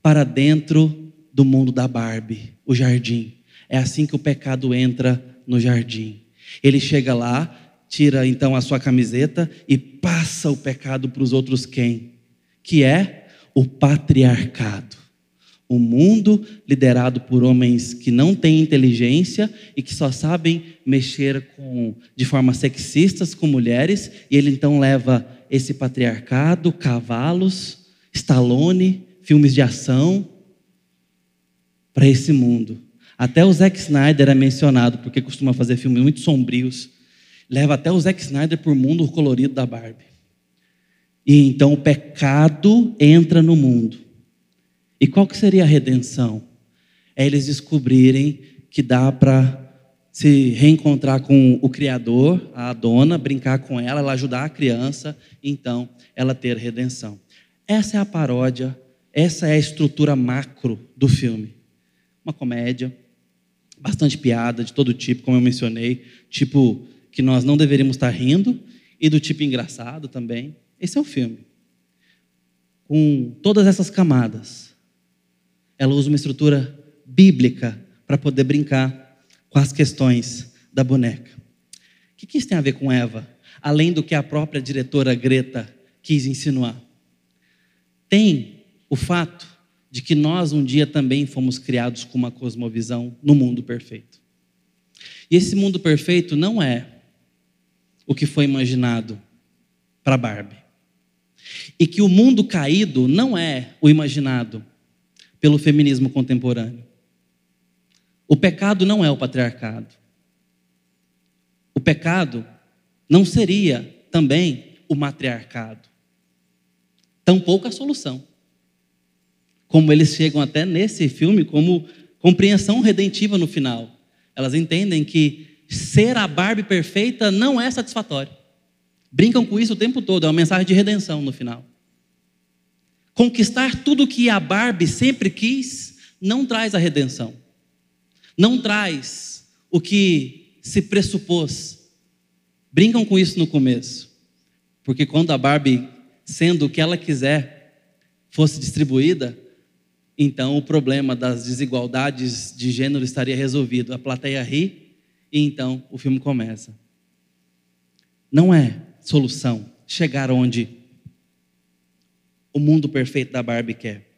para 0.02 0.24
dentro 0.24 1.12
do 1.30 1.44
mundo 1.44 1.70
da 1.70 1.86
Barbie, 1.86 2.54
o 2.64 2.74
jardim. 2.74 3.34
É 3.68 3.76
assim 3.76 4.06
que 4.06 4.16
o 4.16 4.18
pecado 4.18 4.74
entra 4.74 5.22
no 5.46 5.60
jardim. 5.60 6.22
Ele 6.62 6.80
chega 6.80 7.12
lá, 7.12 7.54
tira 7.86 8.26
então 8.26 8.56
a 8.56 8.62
sua 8.62 8.80
camiseta 8.80 9.50
e 9.68 9.76
passa 9.76 10.50
o 10.50 10.56
pecado 10.56 11.10
para 11.10 11.22
os 11.22 11.34
outros 11.34 11.66
quem? 11.66 12.12
Que 12.62 12.82
é 12.82 13.21
o 13.54 13.64
patriarcado. 13.64 14.96
O 15.68 15.78
mundo 15.78 16.44
liderado 16.68 17.20
por 17.22 17.42
homens 17.42 17.94
que 17.94 18.10
não 18.10 18.34
têm 18.34 18.60
inteligência 18.60 19.52
e 19.76 19.82
que 19.82 19.94
só 19.94 20.12
sabem 20.12 20.64
mexer 20.84 21.48
com, 21.56 21.94
de 22.14 22.24
forma 22.24 22.52
sexistas 22.52 23.34
com 23.34 23.46
mulheres, 23.46 24.10
e 24.30 24.36
ele 24.36 24.50
então 24.50 24.78
leva 24.78 25.26
esse 25.50 25.74
patriarcado, 25.74 26.72
cavalos, 26.72 27.78
Stallone, 28.12 29.06
filmes 29.22 29.54
de 29.54 29.62
ação, 29.62 30.28
para 31.94 32.06
esse 32.06 32.32
mundo. 32.32 32.78
Até 33.16 33.44
o 33.44 33.52
Zack 33.52 33.78
Snyder 33.78 34.28
é 34.28 34.34
mencionado, 34.34 34.98
porque 34.98 35.20
costuma 35.20 35.52
fazer 35.52 35.76
filmes 35.76 36.02
muito 36.02 36.20
sombrios. 36.20 36.90
Leva 37.48 37.74
até 37.74 37.90
o 37.90 38.00
Zack 38.00 38.20
Snyder 38.20 38.58
por 38.58 38.74
mundo 38.74 39.06
colorido 39.08 39.54
da 39.54 39.64
Barbie. 39.64 40.11
E 41.26 41.48
então 41.48 41.72
o 41.72 41.76
pecado 41.76 42.94
entra 42.98 43.42
no 43.42 43.54
mundo. 43.54 43.98
E 45.00 45.06
qual 45.06 45.26
que 45.26 45.36
seria 45.36 45.62
a 45.62 45.66
redenção? 45.66 46.42
É 47.14 47.26
eles 47.26 47.46
descobrirem 47.46 48.40
que 48.70 48.82
dá 48.82 49.10
para 49.12 49.58
se 50.12 50.50
reencontrar 50.50 51.22
com 51.22 51.58
o 51.62 51.68
Criador, 51.68 52.50
a 52.54 52.72
dona, 52.72 53.16
brincar 53.16 53.60
com 53.60 53.80
ela, 53.80 54.00
ela 54.00 54.12
ajudar 54.12 54.44
a 54.44 54.48
criança, 54.48 55.16
então 55.42 55.88
ela 56.14 56.34
ter 56.34 56.56
redenção. 56.56 57.18
Essa 57.66 57.96
é 57.96 58.00
a 58.00 58.04
paródia, 58.04 58.78
essa 59.12 59.48
é 59.48 59.52
a 59.52 59.58
estrutura 59.58 60.14
macro 60.14 60.78
do 60.96 61.08
filme. 61.08 61.54
Uma 62.24 62.32
comédia, 62.32 62.94
bastante 63.80 64.18
piada 64.18 64.62
de 64.62 64.72
todo 64.72 64.92
tipo, 64.92 65.22
como 65.22 65.36
eu 65.36 65.40
mencionei, 65.40 66.04
tipo 66.28 66.86
que 67.10 67.22
nós 67.22 67.42
não 67.44 67.56
deveríamos 67.56 67.96
estar 67.96 68.10
rindo, 68.10 68.58
e 69.00 69.08
do 69.08 69.18
tipo 69.18 69.42
engraçado 69.42 70.06
também. 70.08 70.54
Esse 70.82 70.98
é 70.98 71.00
o 71.00 71.04
filme. 71.04 71.46
Com 72.84 73.38
todas 73.40 73.66
essas 73.66 73.88
camadas 73.88 74.72
ela 75.78 75.94
usa 75.94 76.08
uma 76.08 76.16
estrutura 76.16 76.78
bíblica 77.04 77.76
para 78.06 78.18
poder 78.18 78.44
brincar 78.44 79.24
com 79.48 79.58
as 79.58 79.72
questões 79.72 80.52
da 80.72 80.84
boneca. 80.84 81.30
O 82.12 82.26
que 82.26 82.38
isso 82.38 82.48
tem 82.48 82.56
a 82.56 82.60
ver 82.60 82.74
com 82.74 82.90
Eva? 82.92 83.28
Além 83.60 83.92
do 83.92 84.02
que 84.02 84.14
a 84.14 84.22
própria 84.22 84.62
diretora 84.62 85.14
Greta 85.14 85.68
quis 86.02 86.24
insinuar. 86.26 86.80
Tem 88.08 88.64
o 88.88 88.94
fato 88.94 89.46
de 89.90 90.02
que 90.02 90.14
nós 90.14 90.52
um 90.52 90.64
dia 90.64 90.86
também 90.86 91.26
fomos 91.26 91.58
criados 91.58 92.04
com 92.04 92.16
uma 92.16 92.30
cosmovisão 92.30 93.16
no 93.22 93.34
mundo 93.34 93.62
perfeito. 93.62 94.20
E 95.28 95.36
esse 95.36 95.56
mundo 95.56 95.80
perfeito 95.80 96.36
não 96.36 96.62
é 96.62 96.86
o 98.06 98.14
que 98.14 98.26
foi 98.26 98.44
imaginado 98.44 99.20
para 100.04 100.16
Barbie. 100.16 100.61
E 101.78 101.86
que 101.86 102.02
o 102.02 102.08
mundo 102.08 102.44
caído 102.44 103.08
não 103.08 103.36
é 103.36 103.70
o 103.80 103.88
imaginado 103.88 104.64
pelo 105.40 105.58
feminismo 105.58 106.08
contemporâneo. 106.08 106.84
O 108.28 108.36
pecado 108.36 108.86
não 108.86 109.04
é 109.04 109.10
o 109.10 109.16
patriarcado. 109.16 109.88
O 111.74 111.80
pecado 111.80 112.46
não 113.08 113.24
seria 113.24 113.94
também 114.10 114.78
o 114.88 114.94
matriarcado. 114.94 115.88
Tampouco 117.24 117.68
a 117.68 117.72
solução. 117.72 118.22
Como 119.66 119.92
eles 119.92 120.14
chegam 120.14 120.40
até 120.40 120.64
nesse 120.64 121.08
filme 121.08 121.44
como 121.44 121.86
compreensão 122.18 122.80
redentiva 122.80 123.36
no 123.36 123.46
final. 123.46 123.90
Elas 124.36 124.54
entendem 124.54 125.04
que 125.04 125.58
ser 125.68 126.16
a 126.16 126.28
Barbie 126.28 126.62
perfeita 126.62 127.30
não 127.30 127.60
é 127.60 127.70
satisfatório. 127.70 128.32
Brincam 129.12 129.44
com 129.44 129.60
isso 129.60 129.74
o 129.74 129.76
tempo 129.76 130.00
todo, 130.00 130.24
é 130.24 130.26
uma 130.26 130.32
mensagem 130.32 130.66
de 130.66 130.72
redenção 130.72 131.20
no 131.20 131.32
final. 131.32 131.62
Conquistar 133.12 133.84
tudo 133.84 134.06
que 134.06 134.30
a 134.30 134.40
Barbie 134.40 134.88
sempre 134.88 135.28
quis 135.28 135.98
não 136.18 136.46
traz 136.46 136.74
a 136.74 136.78
redenção. 136.78 137.34
Não 138.38 138.60
traz 138.60 139.46
o 139.70 139.80
que 139.80 140.56
se 140.62 140.80
pressupôs. 140.80 141.90
Brincam 142.72 143.04
com 143.04 143.18
isso 143.18 143.38
no 143.38 143.46
começo. 143.46 144.10
Porque 144.82 145.04
quando 145.04 145.30
a 145.30 145.36
Barbie, 145.36 145.88
sendo 146.24 146.64
o 146.64 146.70
que 146.70 146.80
ela 146.80 146.96
quiser, 146.96 147.82
fosse 148.30 148.58
distribuída, 148.58 149.38
então 150.16 150.56
o 150.56 150.62
problema 150.62 151.14
das 151.14 151.44
desigualdades 151.44 152.54
de 152.56 152.70
gênero 152.70 153.04
estaria 153.04 153.36
resolvido. 153.36 153.92
A 153.92 153.98
plateia 153.98 154.42
ri 154.42 154.96
e 155.30 155.40
então 155.40 155.84
o 155.90 155.98
filme 155.98 156.18
começa. 156.18 156.74
Não 158.30 158.54
é 158.54 158.91
solução 159.02 159.70
chegar 159.86 160.30
onde 160.30 160.68
o 162.52 162.58
mundo 162.58 162.88
perfeito 162.88 163.32
da 163.32 163.42
Barbie 163.42 163.74
quer. 163.74 164.10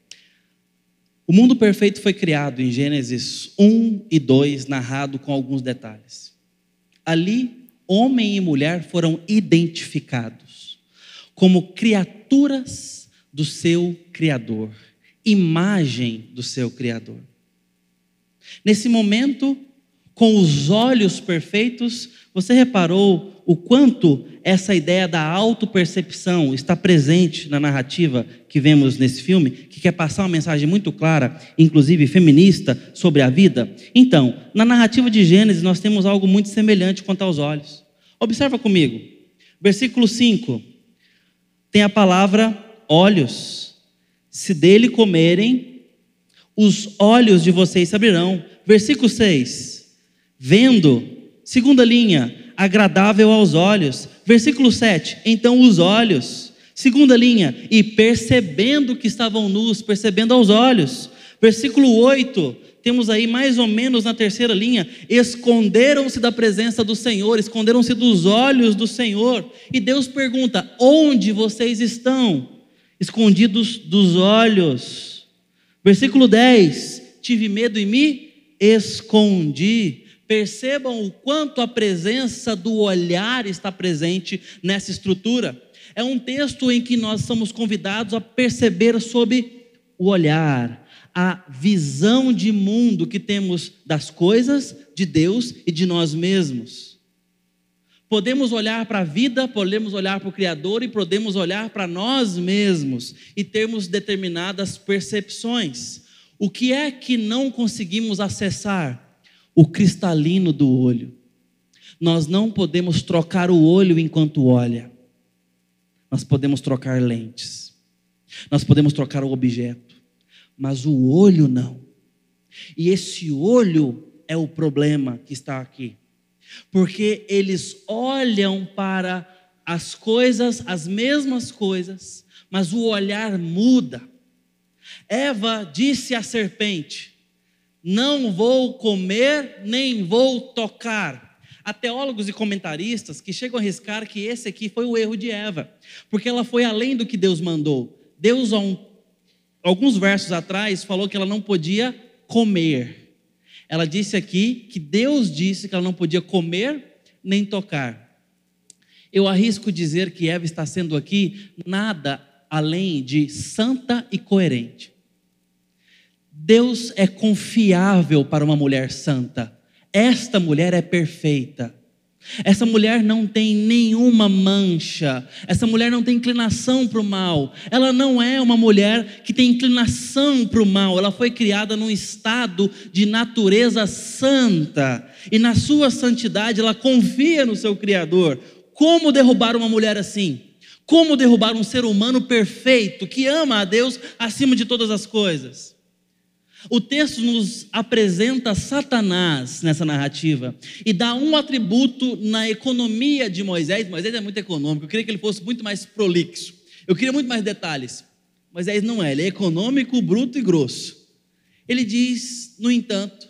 O 1.27 1.33
mundo 1.33 1.57
perfeito 1.57 2.01
foi 2.03 2.13
criado 2.13 2.61
em 2.61 2.71
Gênesis 2.71 3.53
1 3.59 4.07
e 4.11 4.19
2, 4.19 4.67
narrado 4.67 5.19
com 5.19 5.33
alguns 5.33 5.63
detalhes. 5.63 6.35
Ali, 7.05 7.69
homem 7.87 8.37
e 8.37 8.41
mulher 8.41 8.83
foram 8.83 9.21
identificados 9.27 10.79
como 11.35 11.73
criaturas 11.73 13.09
do 13.33 13.45
seu 13.45 13.99
Criador, 14.13 14.71
imagem 15.25 16.29
do 16.33 16.43
seu 16.43 16.71
Criador. 16.71 17.19
Nesse 18.65 18.89
momento, 18.89 19.57
com 20.15 20.37
os 20.39 20.71
olhos 20.71 21.19
perfeitos, 21.21 22.11
você 22.33 22.55
reparou 22.55 23.34
o 23.47 23.57
quanto 23.57 24.25
essa 24.43 24.75
ideia 24.75 25.07
da 25.07 25.23
autopercepção 25.23 26.55
está 26.55 26.75
presente 26.75 27.49
na 27.49 27.61
narrativa 27.61 28.27
que 28.49 28.61
vemos 28.61 28.99
nesse 28.99 29.23
filme, 29.23 29.51
que 29.51 29.81
quer 29.81 29.93
passar 29.93 30.23
uma 30.23 30.29
mensagem 30.31 30.67
muito 30.67 30.91
clara, 30.91 31.39
inclusive 31.59 32.07
feminista, 32.07 32.79
sobre 32.95 33.23
a 33.23 33.29
vida? 33.29 33.75
Então, 33.95 34.35
na 34.55 34.65
narrativa 34.65 35.11
de 35.11 35.25
Gênesis, 35.25 35.63
nós 35.63 35.81
temos 35.81 36.07
algo 36.07 36.27
muito 36.27 36.49
semelhante 36.49 37.03
quanto 37.03 37.23
aos 37.23 37.39
olhos. 37.39 37.85
Observa 38.19 38.59
comigo. 38.59 39.01
Versículo 39.61 40.09
5. 40.09 40.63
Tem 41.71 41.83
a 41.83 41.89
palavra 41.89 42.57
olhos. 42.89 43.75
Se 44.31 44.55
dele 44.55 44.89
comerem, 44.89 45.83
os 46.57 46.95
olhos 46.99 47.43
de 47.43 47.51
vocês 47.51 47.89
se 47.89 47.97
abrirão. 47.97 48.43
Versículo 48.67 49.09
6. 49.09 49.95
Vendo, 50.39 51.07
segunda 51.45 51.85
linha, 51.85 52.44
agradável 52.57 53.31
aos 53.31 53.55
olhos. 53.55 54.09
Versículo 54.25 54.71
7: 54.71 55.19
Então 55.25 55.61
os 55.61 55.79
olhos, 55.79 56.53
segunda 56.75 57.17
linha, 57.17 57.55
e 57.71 57.83
percebendo 57.83 58.97
que 58.97 59.07
estavam 59.07 59.49
nus, 59.49 59.83
percebendo 59.83 60.35
aos 60.35 60.51
olhos. 60.51 61.11
Versículo 61.41 61.95
8, 61.97 62.57
temos 62.83 63.09
aí 63.09 63.27
mais 63.27 63.59
ou 63.59 63.67
menos 63.67 64.05
na 64.05 64.13
terceira 64.13 64.53
linha: 64.53 64.87
esconderam-se 65.09 66.21
da 66.21 66.31
presença 66.31 66.85
do 66.85 66.95
Senhor, 66.95 67.39
esconderam-se 67.39 67.95
dos 67.95 68.27
olhos 68.27 68.75
do 68.75 68.87
Senhor. 68.87 69.51
E 69.73 69.81
Deus 69.81 70.07
pergunta: 70.07 70.71
onde 70.79 71.33
vocês 71.33 71.81
estão? 71.81 72.49
Escondidos 73.01 73.79
dos 73.79 74.17
olhos. 74.17 75.27
Versículo 75.83 76.29
10: 76.29 77.03
tive 77.23 77.49
medo 77.49 77.79
e 77.79 77.87
me 77.87 78.29
escondi. 78.61 80.04
Percebam 80.27 81.05
o 81.05 81.11
quanto 81.11 81.61
a 81.61 81.69
presença 81.69 82.57
do 82.57 82.77
olhar 82.77 83.47
está 83.47 83.71
presente 83.71 84.41
nessa 84.63 84.91
estrutura. 84.91 85.61
É 85.95 86.03
um 86.03 86.19
texto 86.19 86.71
em 86.71 86.81
que 86.81 86.97
nós 86.97 87.23
somos 87.23 87.53
convidados 87.53 88.15
a 88.15 88.21
perceber 88.21 89.01
sobre 89.01 89.71
o 89.99 90.09
olhar, 90.09 90.89
a 91.15 91.45
visão 91.49 92.33
de 92.33 92.51
mundo 92.51 93.07
que 93.07 93.21
temos 93.21 93.73
das 93.87 94.11
coisas, 94.11 94.75
de 94.97 95.07
Deus 95.07 95.55
e 95.67 95.71
de 95.71 95.87
nós 95.87 96.15
mesmos. 96.15 96.99
Podemos 98.09 98.53
olhar 98.53 98.87
para 98.87 99.01
a 99.01 99.05
vida, 99.05 99.49
podemos 99.49 99.93
olhar 99.93 100.21
para 100.21 100.29
o 100.29 100.33
Criador 100.33 100.83
e 100.83 100.89
podemos 100.89 101.37
olhar 101.37 101.71
para 101.71 101.87
nós 101.87 102.37
mesmos 102.37 103.15
e 103.37 103.43
termos 103.43 103.89
determinadas 103.89 104.79
percepções. 104.79 106.03
O 106.39 106.51
que 106.51 106.73
é 106.73 106.91
que 106.91 107.17
não 107.17 107.51
conseguimos 107.51 108.21
acessar? 108.21 109.04
O 109.55 109.67
cristalino 109.67 110.53
do 110.53 110.69
olho. 110.69 111.15
Nós 112.01 112.27
não 112.27 112.51
podemos 112.51 113.03
trocar 113.03 113.51
o 113.51 113.63
olho 113.63 113.99
enquanto 113.99 114.47
olha. 114.47 114.91
Nós 116.11 116.25
podemos 116.25 116.61
trocar 116.61 117.01
lentes. 117.01 117.75
Nós 118.51 118.65
podemos 118.65 118.93
trocar 118.93 119.23
o 119.23 119.33
objeto. 119.33 119.95
Mas 120.57 120.85
o 120.85 121.09
olho 121.09 121.49
não. 121.49 121.81
E 122.77 122.89
esse 122.89 123.31
olho 123.31 124.13
é 124.27 124.37
o 124.37 124.49
problema 124.49 125.19
que 125.19 125.33
está 125.33 125.61
aqui. 125.61 125.97
Porque 126.71 127.25
eles 127.29 127.83
olham 127.89 128.67
para 128.77 129.29
as 129.65 129.95
coisas, 129.95 130.63
as 130.67 130.87
mesmas 130.87 131.51
coisas, 131.51 132.25
mas 132.51 132.73
o 132.73 132.85
olhar 132.85 133.39
muda. 133.39 134.03
Eva 135.09 135.65
disse 135.65 136.15
à 136.15 136.23
serpente: 136.23 137.14
não 137.85 138.33
vou 138.33 138.75
comer, 138.79 139.61
nem 139.63 140.03
vou 140.05 140.41
tocar. 140.41 141.39
Há 141.63 141.75
teólogos 141.75 142.29
e 142.29 142.33
comentaristas 142.33 143.21
que 143.21 143.31
chegam 143.31 143.59
a 143.59 143.61
arriscar 143.61 144.09
que 144.09 144.21
esse 144.21 144.49
aqui 144.49 144.71
foi 144.71 144.87
o 144.87 144.97
erro 144.97 145.17
de 145.17 145.31
Eva, 145.31 145.71
porque 146.11 146.29
ela 146.29 146.45
foi 146.45 146.65
além 146.65 146.97
do 146.97 147.05
que 147.05 147.19
Deus 147.19 147.43
mandou. 147.43 148.03
Deus, 148.19 148.51
alguns 149.63 149.99
versos 149.99 150.33
atrás, 150.33 150.83
falou 150.83 151.07
que 151.07 151.17
ela 151.17 151.27
não 151.27 151.43
podia 151.43 151.95
comer. 152.27 153.17
Ela 153.69 153.87
disse 153.87 154.17
aqui 154.17 154.67
que 154.71 154.79
Deus 154.79 155.31
disse 155.31 155.69
que 155.69 155.75
ela 155.75 155.85
não 155.85 155.93
podia 155.93 156.23
comer 156.23 157.01
nem 157.23 157.45
tocar. 157.45 158.19
Eu 159.13 159.29
arrisco 159.29 159.71
dizer 159.71 160.13
que 160.13 160.29
Eva 160.29 160.45
está 160.45 160.65
sendo 160.65 160.97
aqui 160.97 161.51
nada 161.67 162.27
além 162.49 163.03
de 163.03 163.29
santa 163.29 164.07
e 164.11 164.19
coerente. 164.19 164.94
Deus 166.47 166.93
é 166.95 167.07
confiável 167.07 168.23
para 168.23 168.45
uma 168.45 168.55
mulher 168.55 168.93
santa. 168.93 169.51
Esta 169.91 170.39
mulher 170.39 170.75
é 170.75 170.83
perfeita. 170.83 171.75
Essa 172.45 172.67
mulher 172.67 173.03
não 173.03 173.27
tem 173.27 173.57
nenhuma 173.57 174.29
mancha. 174.29 175.27
Essa 175.47 175.67
mulher 175.67 175.91
não 175.91 176.03
tem 176.03 176.17
inclinação 176.17 176.87
para 176.87 177.01
o 177.01 177.05
mal. 177.05 177.55
Ela 177.71 177.95
não 177.95 178.21
é 178.21 178.43
uma 178.43 178.59
mulher 178.59 179.23
que 179.25 179.33
tem 179.33 179.53
inclinação 179.53 180.47
para 180.47 180.63
o 180.63 180.67
mal. 180.67 180.99
Ela 180.99 181.11
foi 181.11 181.31
criada 181.31 181.79
num 181.79 181.91
estado 181.91 182.71
de 182.93 183.07
natureza 183.07 183.87
santa. 183.87 185.03
E 185.33 185.39
na 185.39 185.55
sua 185.55 185.91
santidade 185.91 186.61
ela 186.61 186.75
confia 186.75 187.47
no 187.47 187.57
seu 187.57 187.75
Criador. 187.75 188.39
Como 188.75 189.11
derrubar 189.11 189.57
uma 189.57 189.69
mulher 189.69 189.97
assim? 189.97 190.43
Como 190.85 191.17
derrubar 191.17 191.55
um 191.55 191.65
ser 191.65 191.87
humano 191.87 192.21
perfeito 192.21 193.07
que 193.07 193.27
ama 193.27 193.61
a 193.61 193.65
Deus 193.65 193.99
acima 194.19 194.55
de 194.55 194.67
todas 194.67 194.91
as 194.91 195.07
coisas? 195.07 195.74
O 196.71 196.81
texto 196.81 197.21
nos 197.21 197.67
apresenta 197.73 198.55
Satanás 198.55 199.63
nessa 199.63 199.85
narrativa 199.85 200.55
e 200.85 200.93
dá 200.93 201.15
um 201.15 201.37
atributo 201.37 202.17
na 202.17 202.49
economia 202.49 203.29
de 203.29 203.43
Moisés. 203.43 203.89
Moisés 203.89 204.15
é 204.15 204.21
muito 204.21 204.39
econômico, 204.39 204.85
eu 204.85 204.89
queria 204.89 205.05
que 205.05 205.11
ele 205.11 205.19
fosse 205.19 205.43
muito 205.43 205.63
mais 205.63 205.85
prolixo. 205.85 206.55
Eu 206.87 206.95
queria 206.95 207.13
muito 207.13 207.29
mais 207.29 207.43
detalhes. 207.43 208.05
Moisés 208.53 208.83
não 208.83 209.03
é, 209.03 209.13
ele 209.13 209.23
é 209.23 209.27
econômico, 209.27 210.01
bruto 210.01 210.39
e 210.39 210.43
grosso. 210.43 211.05
Ele 211.69 211.85
diz, 211.85 212.55
no 212.59 212.71
entanto, 212.71 213.29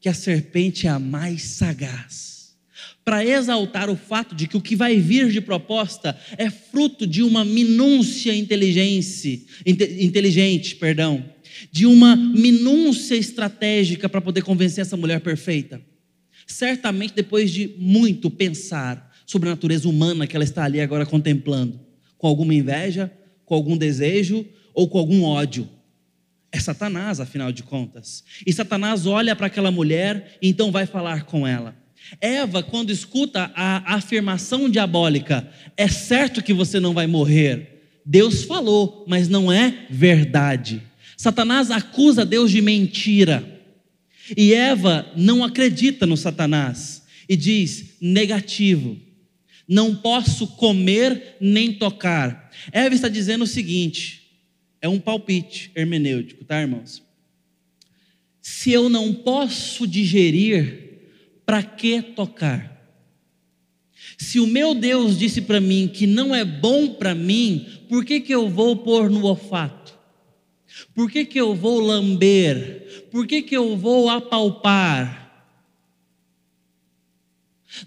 que 0.00 0.08
a 0.08 0.14
serpente 0.14 0.86
é 0.86 0.90
a 0.90 0.98
mais 0.98 1.42
sagaz. 1.42 2.56
Para 3.04 3.24
exaltar 3.24 3.88
o 3.88 3.96
fato 3.96 4.34
de 4.34 4.48
que 4.48 4.56
o 4.56 4.60
que 4.60 4.74
vai 4.74 4.98
vir 4.98 5.30
de 5.30 5.40
proposta 5.40 6.18
é 6.36 6.50
fruto 6.50 7.06
de 7.06 7.22
uma 7.22 7.44
minúcia 7.44 8.34
inteligência, 8.34 9.40
inteligente, 9.64 10.74
perdão 10.74 11.35
de 11.70 11.86
uma 11.86 12.16
minúcia 12.16 13.14
estratégica 13.14 14.08
para 14.08 14.20
poder 14.20 14.42
convencer 14.42 14.82
essa 14.82 14.96
mulher 14.96 15.20
perfeita. 15.20 15.80
Certamente, 16.46 17.14
depois 17.14 17.50
de 17.50 17.74
muito 17.78 18.30
pensar, 18.30 19.06
sobre 19.26 19.48
a 19.48 19.52
natureza 19.52 19.88
humana 19.88 20.26
que 20.26 20.36
ela 20.36 20.44
está 20.44 20.64
ali 20.64 20.80
agora 20.80 21.04
contemplando? 21.04 21.80
Com 22.16 22.28
alguma 22.28 22.54
inveja, 22.54 23.12
com 23.44 23.54
algum 23.54 23.76
desejo 23.76 24.46
ou 24.72 24.88
com 24.88 24.98
algum 24.98 25.24
ódio? 25.24 25.68
É 26.52 26.60
Satanás, 26.60 27.20
afinal 27.20 27.50
de 27.50 27.64
contas. 27.64 28.24
E 28.46 28.52
Satanás 28.52 29.04
olha 29.04 29.34
para 29.34 29.48
aquela 29.48 29.70
mulher 29.70 30.38
e 30.40 30.48
então 30.48 30.70
vai 30.70 30.86
falar 30.86 31.24
com 31.24 31.46
ela. 31.46 31.76
Eva, 32.20 32.62
quando 32.62 32.90
escuta 32.90 33.50
a 33.54 33.96
afirmação 33.96 34.70
diabólica, 34.70 35.50
é 35.76 35.88
certo 35.88 36.42
que 36.42 36.54
você 36.54 36.78
não 36.78 36.94
vai 36.94 37.08
morrer. 37.08 37.90
Deus 38.04 38.44
falou, 38.44 39.04
mas 39.08 39.28
não 39.28 39.50
é 39.50 39.86
verdade. 39.90 40.80
Satanás 41.16 41.70
acusa 41.70 42.24
Deus 42.24 42.50
de 42.50 42.60
mentira. 42.60 43.54
E 44.36 44.52
Eva 44.52 45.10
não 45.16 45.42
acredita 45.42 46.04
no 46.04 46.16
Satanás 46.16 47.02
e 47.28 47.36
diz: 47.36 47.96
negativo, 48.00 48.98
não 49.68 49.94
posso 49.94 50.46
comer 50.48 51.36
nem 51.40 51.72
tocar. 51.72 52.50
Eva 52.72 52.94
está 52.94 53.08
dizendo 53.08 53.44
o 53.44 53.46
seguinte: 53.46 54.22
é 54.80 54.88
um 54.88 55.00
palpite 55.00 55.70
hermenêutico, 55.74 56.44
tá, 56.44 56.60
irmãos? 56.60 57.02
Se 58.40 58.70
eu 58.70 58.88
não 58.88 59.12
posso 59.12 59.86
digerir, 59.86 60.86
para 61.44 61.62
que 61.62 62.02
tocar? 62.02 62.76
Se 64.18 64.40
o 64.40 64.46
meu 64.46 64.74
Deus 64.74 65.18
disse 65.18 65.42
para 65.42 65.60
mim 65.60 65.88
que 65.92 66.06
não 66.06 66.34
é 66.34 66.44
bom 66.44 66.94
para 66.94 67.14
mim, 67.14 67.66
por 67.88 68.04
que, 68.04 68.20
que 68.20 68.34
eu 68.34 68.48
vou 68.48 68.76
pôr 68.76 69.10
no 69.10 69.24
olfato? 69.24 69.85
Por 70.94 71.10
que, 71.10 71.24
que 71.24 71.40
eu 71.40 71.54
vou 71.54 71.80
lamber? 71.80 73.08
Por 73.10 73.26
que, 73.26 73.42
que 73.42 73.56
eu 73.56 73.76
vou 73.76 74.08
apalpar? 74.08 75.24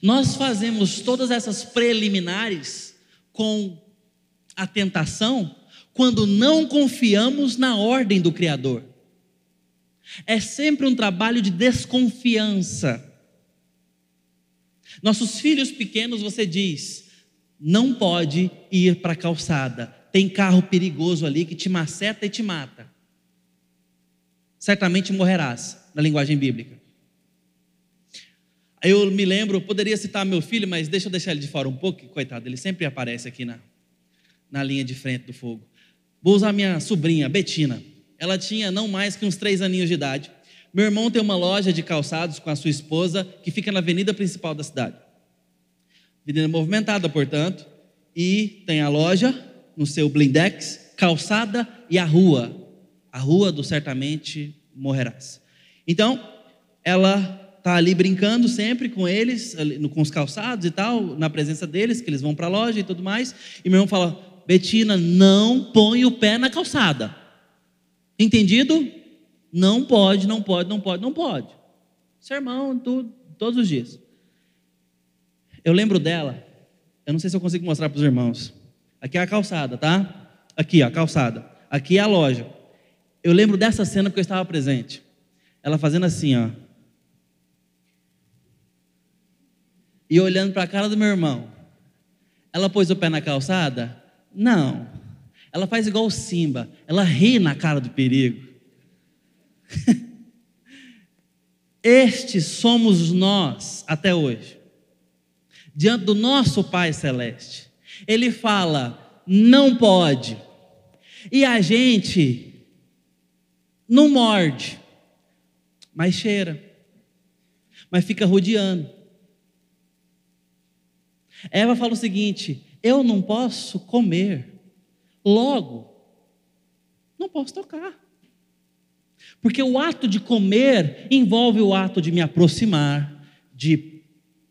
Nós 0.02 0.36
fazemos 0.36 1.02
todas 1.02 1.32
essas 1.32 1.63
preliminares 1.63 2.95
com 3.32 3.78
a 4.56 4.67
tentação 4.67 5.56
quando 5.93 6.25
não 6.25 6.67
confiamos 6.67 7.58
na 7.58 7.75
ordem 7.75 8.21
do 8.21 8.32
Criador. 8.32 8.84
É 10.25 10.39
sempre 10.39 10.88
um 10.88 10.95
trabalho 10.95 11.41
de 11.41 11.52
desconfiança. 11.52 13.06
Nossos 15.02 15.39
filhos 15.39 15.71
pequenos, 15.71 16.21
você 16.21 16.45
diz, 16.45 17.06
não 17.60 17.93
pode 17.93 18.49
ir 18.71 19.02
para 19.02 19.13
a 19.13 19.15
calçada, 19.15 19.95
tem 20.11 20.27
carro 20.29 20.61
perigoso 20.61 21.25
ali 21.25 21.45
que 21.45 21.55
te 21.55 21.69
maceta 21.69 22.25
e 22.25 22.29
te 22.29 22.41
mata. 22.41 22.89
Certamente 24.57 25.13
morrerás, 25.13 25.77
na 25.93 26.01
linguagem 26.01 26.37
bíblica. 26.37 26.77
Eu 28.83 29.11
me 29.11 29.25
lembro, 29.25 29.59
poderia 29.61 29.97
citar 29.97 30.25
meu 30.25 30.41
filho, 30.41 30.67
mas 30.67 30.87
deixa 30.87 31.07
eu 31.07 31.11
deixar 31.11 31.31
ele 31.31 31.41
de 31.41 31.47
fora 31.47 31.67
um 31.67 31.75
pouco, 31.75 32.05
coitado, 32.07 32.47
ele 32.47 32.57
sempre 32.57 32.85
aparece 32.85 33.27
aqui 33.27 33.43
na, 33.43 33.59
na 34.49 34.63
linha 34.63 34.83
de 34.83 34.95
frente 34.95 35.25
do 35.25 35.33
fogo. 35.33 35.67
Vou 36.21 36.35
usar 36.35 36.51
minha 36.51 36.79
sobrinha, 36.79 37.27
Betina. 37.29 37.81
Ela 38.17 38.37
tinha 38.37 38.71
não 38.71 38.87
mais 38.87 39.15
que 39.15 39.25
uns 39.25 39.37
três 39.37 39.61
aninhos 39.61 39.87
de 39.87 39.93
idade. 39.93 40.31
Meu 40.73 40.85
irmão 40.85 41.09
tem 41.09 41.21
uma 41.21 41.35
loja 41.35 41.71
de 41.73 41.81
calçados 41.81 42.39
com 42.39 42.49
a 42.49 42.55
sua 42.55 42.69
esposa 42.69 43.23
que 43.43 43.51
fica 43.51 43.71
na 43.71 43.79
avenida 43.79 44.13
principal 44.13 44.53
da 44.53 44.63
cidade. 44.63 44.97
Avenida 46.23 46.47
movimentada, 46.47 47.09
portanto, 47.09 47.65
e 48.15 48.63
tem 48.65 48.81
a 48.81 48.89
loja 48.89 49.48
no 49.79 49.85
seu 49.85 50.09
blindex, 50.09 50.91
calçada 50.97 51.65
e 51.89 51.97
a 51.97 52.03
rua. 52.03 52.53
A 53.09 53.17
rua 53.17 53.49
do 53.49 53.63
certamente 53.63 54.53
morrerás. 54.75 55.41
Então, 55.87 56.21
ela 56.83 57.55
está 57.57 57.75
ali 57.75 57.95
brincando 57.95 58.49
sempre 58.49 58.89
com 58.89 59.07
eles, 59.07 59.55
com 59.93 60.01
os 60.01 60.11
calçados 60.11 60.65
e 60.65 60.71
tal, 60.71 61.01
na 61.01 61.29
presença 61.29 61.65
deles, 61.65 62.01
que 62.01 62.09
eles 62.09 62.21
vão 62.21 62.35
para 62.35 62.47
a 62.47 62.49
loja 62.49 62.81
e 62.81 62.83
tudo 62.83 63.01
mais. 63.01 63.33
E 63.63 63.69
meu 63.69 63.77
irmão 63.77 63.87
fala: 63.87 64.43
Betina, 64.45 64.97
não 64.97 65.71
põe 65.71 66.03
o 66.03 66.11
pé 66.11 66.37
na 66.37 66.49
calçada. 66.49 67.15
Entendido? 68.19 68.85
Não 69.51 69.85
pode, 69.85 70.27
não 70.27 70.41
pode, 70.41 70.67
não 70.67 70.81
pode, 70.81 71.01
não 71.01 71.13
pode. 71.13 71.47
Sermão, 72.19 72.77
tudo, 72.77 73.13
todos 73.37 73.57
os 73.57 73.67
dias. 73.67 73.97
Eu 75.63 75.71
lembro 75.71 75.97
dela, 75.99 76.43
eu 77.05 77.13
não 77.13 77.19
sei 77.19 77.29
se 77.29 77.35
eu 77.37 77.41
consigo 77.41 77.65
mostrar 77.65 77.89
para 77.89 77.97
os 77.97 78.03
irmãos. 78.03 78.58
Aqui 79.01 79.17
é 79.17 79.21
a 79.21 79.27
calçada, 79.27 79.77
tá? 79.77 80.29
Aqui, 80.55 80.83
ó, 80.83 80.88
a 80.88 80.91
calçada. 80.91 81.45
Aqui 81.69 81.97
é 81.97 82.01
a 82.01 82.07
loja. 82.07 82.45
Eu 83.23 83.33
lembro 83.33 83.57
dessa 83.57 83.85
cena 83.85 84.09
porque 84.09 84.19
eu 84.19 84.23
estava 84.23 84.43
presente. 84.45 85.01
Ela 85.63 85.77
fazendo 85.77 86.05
assim, 86.05 86.35
ó. 86.35 86.49
E 90.09 90.19
olhando 90.19 90.53
para 90.53 90.63
a 90.63 90.67
cara 90.67 90.89
do 90.89 90.97
meu 90.97 91.07
irmão. 91.07 91.49
Ela 92.51 92.69
pôs 92.69 92.89
o 92.89 92.95
pé 92.95 93.09
na 93.09 93.21
calçada? 93.21 94.03
Não. 94.33 94.88
Ela 95.51 95.67
faz 95.67 95.88
igual 95.88 96.05
o 96.05 96.12
Simba. 96.12 96.69
Ela 96.88 97.03
ri 97.03 97.39
na 97.39 97.55
cara 97.55 97.79
do 97.79 97.89
perigo. 97.89 98.47
Estes 101.83 102.45
somos 102.45 103.12
nós 103.12 103.83
até 103.88 104.13
hoje. 104.13 104.57
Diante 105.75 106.05
do 106.05 106.15
nosso 106.15 106.63
Pai 106.63 106.91
Celeste. 106.91 107.68
Ele 108.07 108.31
fala: 108.31 109.23
não 109.25 109.75
pode. 109.75 110.38
E 111.31 111.43
a 111.45 111.59
gente 111.62 112.65
não 113.88 114.09
morde, 114.09 114.79
mas 115.93 116.15
cheira, 116.15 116.63
mas 117.91 118.05
fica 118.05 118.25
rodeando. 118.25 118.89
Eva 121.51 121.75
fala 121.75 121.93
o 121.93 121.97
seguinte: 121.97 122.65
eu 122.81 123.03
não 123.03 123.21
posso 123.21 123.79
comer, 123.79 124.47
logo, 125.23 125.93
não 127.17 127.29
posso 127.29 127.53
tocar. 127.53 127.97
Porque 129.41 129.62
o 129.62 129.77
ato 129.77 130.07
de 130.07 130.19
comer 130.19 131.07
envolve 131.09 131.62
o 131.62 131.73
ato 131.73 132.01
de 132.01 132.12
me 132.12 132.21
aproximar, 132.21 133.25
de 133.53 133.77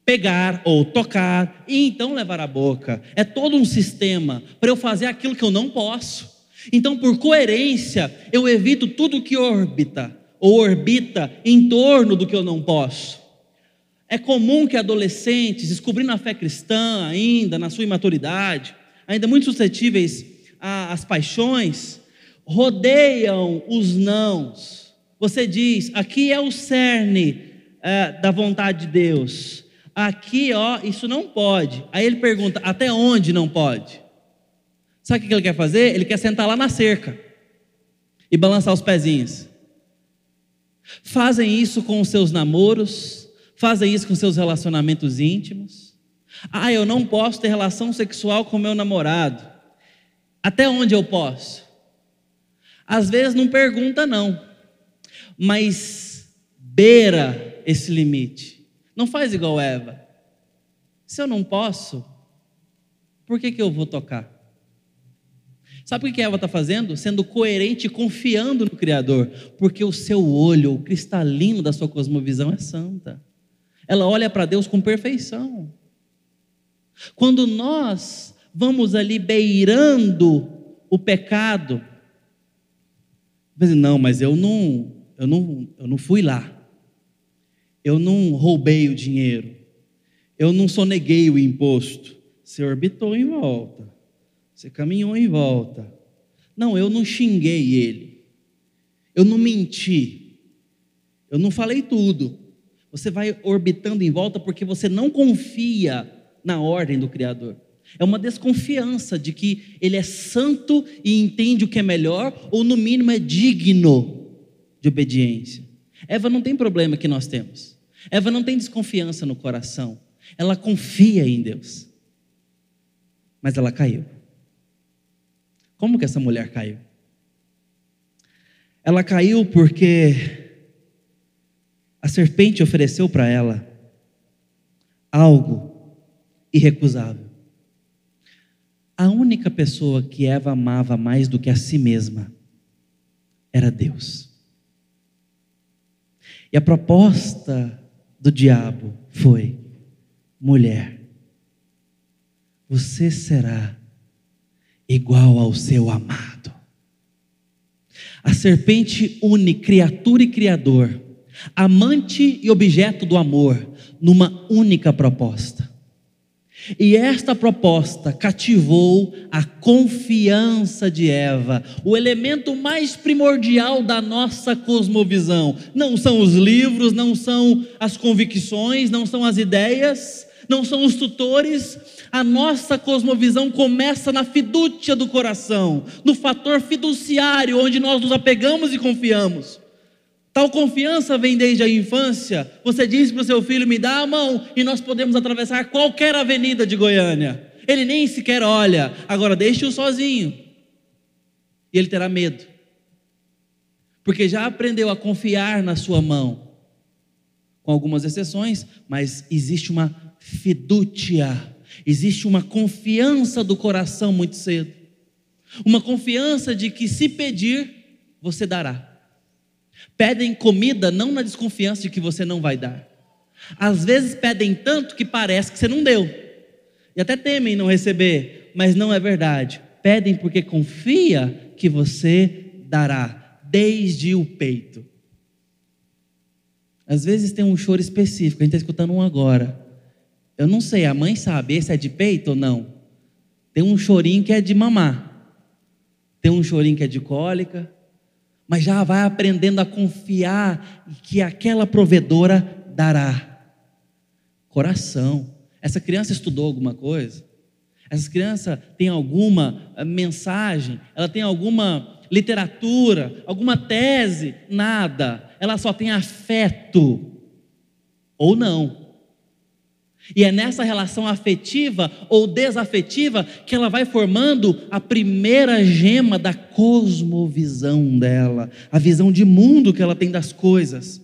pegar 0.08 0.62
ou 0.64 0.86
tocar 0.86 1.66
e 1.68 1.86
então 1.86 2.14
levar 2.14 2.40
à 2.40 2.46
boca. 2.46 3.02
É 3.14 3.22
todo 3.22 3.58
um 3.58 3.64
sistema 3.66 4.42
para 4.58 4.70
eu 4.70 4.76
fazer 4.76 5.04
aquilo 5.04 5.36
que 5.36 5.44
eu 5.44 5.50
não 5.50 5.68
posso. 5.68 6.30
Então, 6.72 6.96
por 6.96 7.18
coerência, 7.18 8.10
eu 8.32 8.48
evito 8.48 8.86
tudo 8.86 9.20
que 9.20 9.36
orbita 9.36 10.16
ou 10.40 10.60
orbita 10.60 11.30
em 11.44 11.68
torno 11.68 12.16
do 12.16 12.26
que 12.26 12.34
eu 12.34 12.42
não 12.42 12.62
posso. 12.62 13.20
É 14.08 14.16
comum 14.16 14.66
que 14.66 14.78
adolescentes, 14.78 15.68
descobrindo 15.68 16.10
a 16.10 16.16
fé 16.16 16.32
cristã 16.32 17.06
ainda, 17.06 17.58
na 17.58 17.68
sua 17.68 17.84
imaturidade, 17.84 18.74
ainda 19.06 19.26
muito 19.26 19.44
suscetíveis 19.44 20.24
às 20.58 21.04
paixões, 21.04 22.00
rodeiam 22.46 23.62
os 23.68 23.94
nãos. 23.94 24.94
Você 25.20 25.46
diz, 25.46 25.90
aqui 25.92 26.32
é 26.32 26.40
o 26.40 26.50
cerne 26.50 27.42
é, 27.82 28.12
da 28.22 28.30
vontade 28.30 28.86
de 28.86 28.92
Deus. 28.92 29.67
Aqui, 30.00 30.52
ó, 30.52 30.78
isso 30.84 31.08
não 31.08 31.26
pode. 31.26 31.84
Aí 31.90 32.06
ele 32.06 32.16
pergunta: 32.20 32.60
até 32.62 32.92
onde 32.92 33.32
não 33.32 33.48
pode? 33.48 34.00
Sabe 35.02 35.24
o 35.24 35.28
que 35.28 35.34
ele 35.34 35.42
quer 35.42 35.56
fazer? 35.56 35.92
Ele 35.92 36.04
quer 36.04 36.18
sentar 36.18 36.46
lá 36.46 36.56
na 36.56 36.68
cerca 36.68 37.18
e 38.30 38.36
balançar 38.36 38.72
os 38.72 38.80
pezinhos. 38.80 39.48
Fazem 41.02 41.52
isso 41.52 41.82
com 41.82 42.00
os 42.00 42.10
seus 42.10 42.30
namoros, 42.30 43.28
fazem 43.56 43.92
isso 43.92 44.06
com 44.06 44.14
seus 44.14 44.36
relacionamentos 44.36 45.18
íntimos. 45.18 45.98
Ah, 46.52 46.72
eu 46.72 46.86
não 46.86 47.04
posso 47.04 47.40
ter 47.40 47.48
relação 47.48 47.92
sexual 47.92 48.44
com 48.44 48.56
meu 48.56 48.76
namorado. 48.76 49.44
Até 50.40 50.68
onde 50.68 50.94
eu 50.94 51.02
posso? 51.02 51.64
Às 52.86 53.10
vezes 53.10 53.34
não 53.34 53.48
pergunta, 53.48 54.06
não, 54.06 54.40
mas 55.36 56.28
beira 56.56 57.60
esse 57.66 57.90
limite. 57.90 58.57
Não 58.98 59.06
faz 59.06 59.32
igual 59.32 59.60
Eva. 59.60 59.96
Se 61.06 61.22
eu 61.22 61.28
não 61.28 61.44
posso, 61.44 62.04
por 63.24 63.38
que, 63.38 63.52
que 63.52 63.62
eu 63.62 63.70
vou 63.70 63.86
tocar? 63.86 64.28
Sabe 65.84 66.10
o 66.10 66.12
que 66.12 66.20
Eva 66.20 66.34
está 66.34 66.48
fazendo? 66.48 66.96
Sendo 66.96 67.22
coerente 67.22 67.86
e 67.86 67.90
confiando 67.90 68.64
no 68.64 68.72
Criador, 68.72 69.28
porque 69.56 69.84
o 69.84 69.92
seu 69.92 70.26
olho, 70.28 70.74
o 70.74 70.82
cristalino 70.82 71.62
da 71.62 71.72
sua 71.72 71.86
cosmovisão 71.86 72.52
é 72.52 72.58
santa. 72.58 73.22
Ela 73.86 74.04
olha 74.04 74.28
para 74.28 74.44
Deus 74.46 74.66
com 74.66 74.80
perfeição. 74.80 75.72
Quando 77.14 77.46
nós 77.46 78.34
vamos 78.52 78.96
ali 78.96 79.20
beirando 79.20 80.50
o 80.90 80.98
pecado, 80.98 81.80
não, 83.56 83.96
mas 83.96 84.20
eu 84.20 84.34
não, 84.34 84.92
eu 85.16 85.26
não, 85.28 85.68
eu 85.78 85.86
não 85.86 85.96
fui 85.96 86.20
lá. 86.20 86.57
Eu 87.84 87.98
não 87.98 88.32
roubei 88.32 88.88
o 88.88 88.94
dinheiro. 88.94 89.56
Eu 90.38 90.52
não 90.52 90.68
soneguei 90.68 91.30
o 91.30 91.38
imposto. 91.38 92.16
Você 92.42 92.62
orbitou 92.62 93.14
em 93.16 93.24
volta. 93.24 93.92
Você 94.54 94.70
caminhou 94.70 95.16
em 95.16 95.28
volta. 95.28 95.92
Não, 96.56 96.76
eu 96.76 96.90
não 96.90 97.04
xinguei 97.04 97.74
ele. 97.74 98.24
Eu 99.14 99.24
não 99.24 99.38
menti. 99.38 100.38
Eu 101.30 101.38
não 101.38 101.50
falei 101.50 101.82
tudo. 101.82 102.38
Você 102.90 103.10
vai 103.10 103.36
orbitando 103.42 104.02
em 104.02 104.10
volta 104.10 104.40
porque 104.40 104.64
você 104.64 104.88
não 104.88 105.10
confia 105.10 106.10
na 106.42 106.60
ordem 106.60 106.98
do 106.98 107.08
Criador. 107.08 107.56
É 107.98 108.04
uma 108.04 108.18
desconfiança 108.18 109.18
de 109.18 109.32
que 109.32 109.76
ele 109.80 109.96
é 109.96 110.02
santo 110.02 110.84
e 111.04 111.20
entende 111.20 111.64
o 111.64 111.68
que 111.68 111.78
é 111.78 111.82
melhor, 111.82 112.48
ou 112.50 112.64
no 112.64 112.76
mínimo 112.76 113.10
é 113.10 113.18
digno 113.18 114.26
de 114.80 114.88
obediência. 114.88 115.67
Eva 116.06 116.30
não 116.30 116.40
tem 116.40 116.56
problema 116.56 116.96
que 116.96 117.08
nós 117.08 117.26
temos. 117.26 117.76
Eva 118.10 118.30
não 118.30 118.42
tem 118.42 118.56
desconfiança 118.56 119.26
no 119.26 119.34
coração. 119.34 119.98
Ela 120.36 120.54
confia 120.54 121.26
em 121.26 121.42
Deus. 121.42 121.88
Mas 123.42 123.56
ela 123.56 123.72
caiu. 123.72 124.04
Como 125.76 125.98
que 125.98 126.04
essa 126.04 126.20
mulher 126.20 126.50
caiu? 126.50 126.78
Ela 128.84 129.02
caiu 129.02 129.44
porque 129.44 130.48
a 132.00 132.08
serpente 132.08 132.62
ofereceu 132.62 133.08
para 133.08 133.28
ela 133.28 133.66
algo 135.10 135.96
irrecusável. 136.52 137.26
A 138.96 139.08
única 139.08 139.50
pessoa 139.50 140.02
que 140.02 140.26
Eva 140.26 140.52
amava 140.52 140.96
mais 140.96 141.28
do 141.28 141.38
que 141.38 141.50
a 141.50 141.56
si 141.56 141.78
mesma 141.78 142.32
era 143.52 143.70
Deus. 143.70 144.28
E 146.52 146.56
a 146.56 146.60
proposta 146.60 147.82
do 148.20 148.32
diabo 148.32 148.94
foi: 149.08 149.58
mulher, 150.40 151.00
você 152.68 153.10
será 153.10 153.76
igual 154.88 155.38
ao 155.38 155.52
seu 155.52 155.90
amado. 155.90 156.52
A 158.22 158.32
serpente 158.32 159.18
une 159.22 159.54
criatura 159.54 160.22
e 160.22 160.28
criador, 160.28 161.00
amante 161.54 162.40
e 162.42 162.50
objeto 162.50 163.06
do 163.06 163.16
amor, 163.16 163.74
numa 164.00 164.46
única 164.50 164.92
proposta. 164.92 165.77
E 166.78 166.96
esta 166.96 167.34
proposta 167.34 168.12
cativou 168.12 169.14
a 169.30 169.44
confiança 169.44 170.90
de 170.90 171.08
Eva, 171.08 171.62
o 171.84 171.96
elemento 171.96 172.56
mais 172.56 172.96
primordial 172.96 173.82
da 173.82 174.02
nossa 174.02 174.56
cosmovisão. 174.56 175.56
Não 175.74 175.96
são 175.96 176.20
os 176.20 176.34
livros, 176.34 176.92
não 176.92 177.14
são 177.14 177.64
as 177.78 177.96
convicções, 177.96 178.90
não 178.90 179.06
são 179.06 179.24
as 179.24 179.38
ideias, 179.38 180.26
não 180.48 180.64
são 180.64 180.84
os 180.84 180.96
tutores. 180.96 181.78
A 182.10 182.24
nossa 182.24 182.78
cosmovisão 182.78 183.50
começa 183.50 184.10
na 184.12 184.24
fidúcia 184.24 184.96
do 184.96 185.06
coração, 185.06 185.84
no 186.04 186.14
fator 186.14 186.60
fiduciário, 186.60 187.60
onde 187.60 187.78
nós 187.78 188.00
nos 188.00 188.12
apegamos 188.12 188.72
e 188.72 188.78
confiamos. 188.78 189.60
Tal 190.38 190.48
confiança 190.50 191.18
vem 191.18 191.36
desde 191.36 191.64
a 191.64 191.68
infância. 191.68 192.48
Você 192.62 192.86
diz 192.86 193.10
para 193.10 193.22
o 193.22 193.24
seu 193.24 193.42
filho: 193.42 193.66
me 193.66 193.76
dá 193.76 194.02
a 194.02 194.06
mão, 194.06 194.46
e 194.54 194.62
nós 194.62 194.80
podemos 194.80 195.16
atravessar 195.16 195.64
qualquer 195.64 196.14
avenida 196.14 196.64
de 196.64 196.76
Goiânia. 196.76 197.52
Ele 197.66 197.84
nem 197.84 198.06
sequer 198.06 198.40
olha, 198.44 198.94
agora 199.08 199.34
deixe-o 199.34 199.72
sozinho. 199.72 200.32
E 201.72 201.76
ele 201.76 201.88
terá 201.88 202.08
medo, 202.08 202.44
porque 204.04 204.28
já 204.28 204.46
aprendeu 204.46 204.88
a 204.88 204.94
confiar 204.96 205.60
na 205.60 205.74
sua 205.74 206.00
mão, 206.00 206.52
com 207.64 207.72
algumas 207.72 208.04
exceções, 208.04 208.64
mas 208.88 209.24
existe 209.28 209.72
uma 209.72 210.14
fidúcia, 210.20 211.52
existe 211.84 212.28
uma 212.28 212.44
confiança 212.44 213.42
do 213.42 213.56
coração 213.56 214.12
muito 214.12 214.36
cedo, 214.36 214.72
uma 215.66 215.80
confiança 215.80 216.54
de 216.54 216.70
que 216.70 216.86
se 216.86 217.08
pedir, 217.08 217.74
você 218.22 218.46
dará. 218.46 218.87
Pedem 219.98 220.32
comida 220.32 220.92
não 220.92 221.10
na 221.10 221.22
desconfiança 221.22 221.82
de 221.82 221.90
que 221.90 221.98
você 221.98 222.24
não 222.24 222.40
vai 222.40 222.56
dar. 222.56 222.88
Às 223.58 223.84
vezes 223.84 224.14
pedem 224.14 224.54
tanto 224.54 224.94
que 224.94 225.04
parece 225.04 225.50
que 225.50 225.58
você 225.58 225.66
não 225.66 225.82
deu. 225.82 226.08
E 226.94 227.00
até 227.00 227.16
temem 227.16 227.56
não 227.56 227.66
receber, 227.66 228.52
mas 228.54 228.76
não 228.76 228.94
é 228.94 229.00
verdade. 229.00 229.60
Pedem 229.82 230.14
porque 230.14 230.40
confia 230.40 231.52
que 231.56 231.68
você 231.68 232.44
dará 232.66 233.40
desde 233.42 234.14
o 234.14 234.24
peito. 234.24 234.86
Às 236.86 237.04
vezes 237.04 237.32
tem 237.32 237.44
um 237.44 237.56
choro 237.56 237.80
específico, 237.80 238.40
a 238.40 238.44
gente 238.44 238.54
está 238.54 238.64
escutando 238.64 238.92
um 238.92 239.02
agora. 239.02 239.66
Eu 240.36 240.46
não 240.46 240.60
sei, 240.60 240.84
a 240.84 240.94
mãe 240.94 241.16
sabe, 241.16 241.54
esse 241.56 241.72
é 241.72 241.76
de 241.76 241.88
peito 241.88 242.30
ou 242.30 242.36
não? 242.36 242.72
Tem 243.52 243.64
um 243.64 243.76
chorinho 243.76 244.22
que 244.22 244.32
é 244.32 244.40
de 244.40 244.54
mamar. 244.54 245.06
Tem 246.20 246.30
um 246.30 246.42
chorinho 246.42 246.76
que 246.76 246.84
é 246.84 246.86
de 246.86 247.00
cólica 247.00 247.68
mas 248.48 248.64
já 248.64 248.82
vai 248.82 249.02
aprendendo 249.02 249.60
a 249.60 249.66
confiar 249.66 250.86
que 251.02 251.20
aquela 251.20 251.66
provedora 251.66 252.64
dará. 252.74 253.40
Coração. 254.48 255.34
Essa 255.60 255.78
criança 255.78 256.12
estudou 256.12 256.46
alguma 256.46 256.72
coisa? 256.72 257.22
Essa 257.90 258.10
criança 258.10 258.56
tem 258.78 258.88
alguma 258.88 259.72
eh, 259.76 259.84
mensagem? 259.84 260.80
Ela 260.94 261.08
tem 261.08 261.20
alguma 261.20 262.00
literatura? 262.10 263.22
Alguma 263.26 263.56
tese? 263.56 264.34
Nada. 264.48 265.30
Ela 265.38 265.58
só 265.58 265.72
tem 265.72 265.90
afeto. 265.90 267.12
Ou 268.16 268.34
não. 268.34 268.87
E 270.14 270.24
é 270.24 270.32
nessa 270.32 270.62
relação 270.64 271.06
afetiva 271.06 271.90
ou 272.08 272.26
desafetiva 272.26 273.24
que 273.24 273.54
ela 273.54 273.68
vai 273.68 273.84
formando 273.84 274.66
a 274.70 274.80
primeira 274.80 275.64
gema 275.64 276.18
da 276.18 276.32
cosmovisão 276.32 277.98
dela, 277.98 278.50
a 278.70 278.78
visão 278.78 279.12
de 279.12 279.24
mundo 279.24 279.72
que 279.72 279.82
ela 279.82 279.94
tem 279.94 280.10
das 280.10 280.32
coisas. 280.32 281.00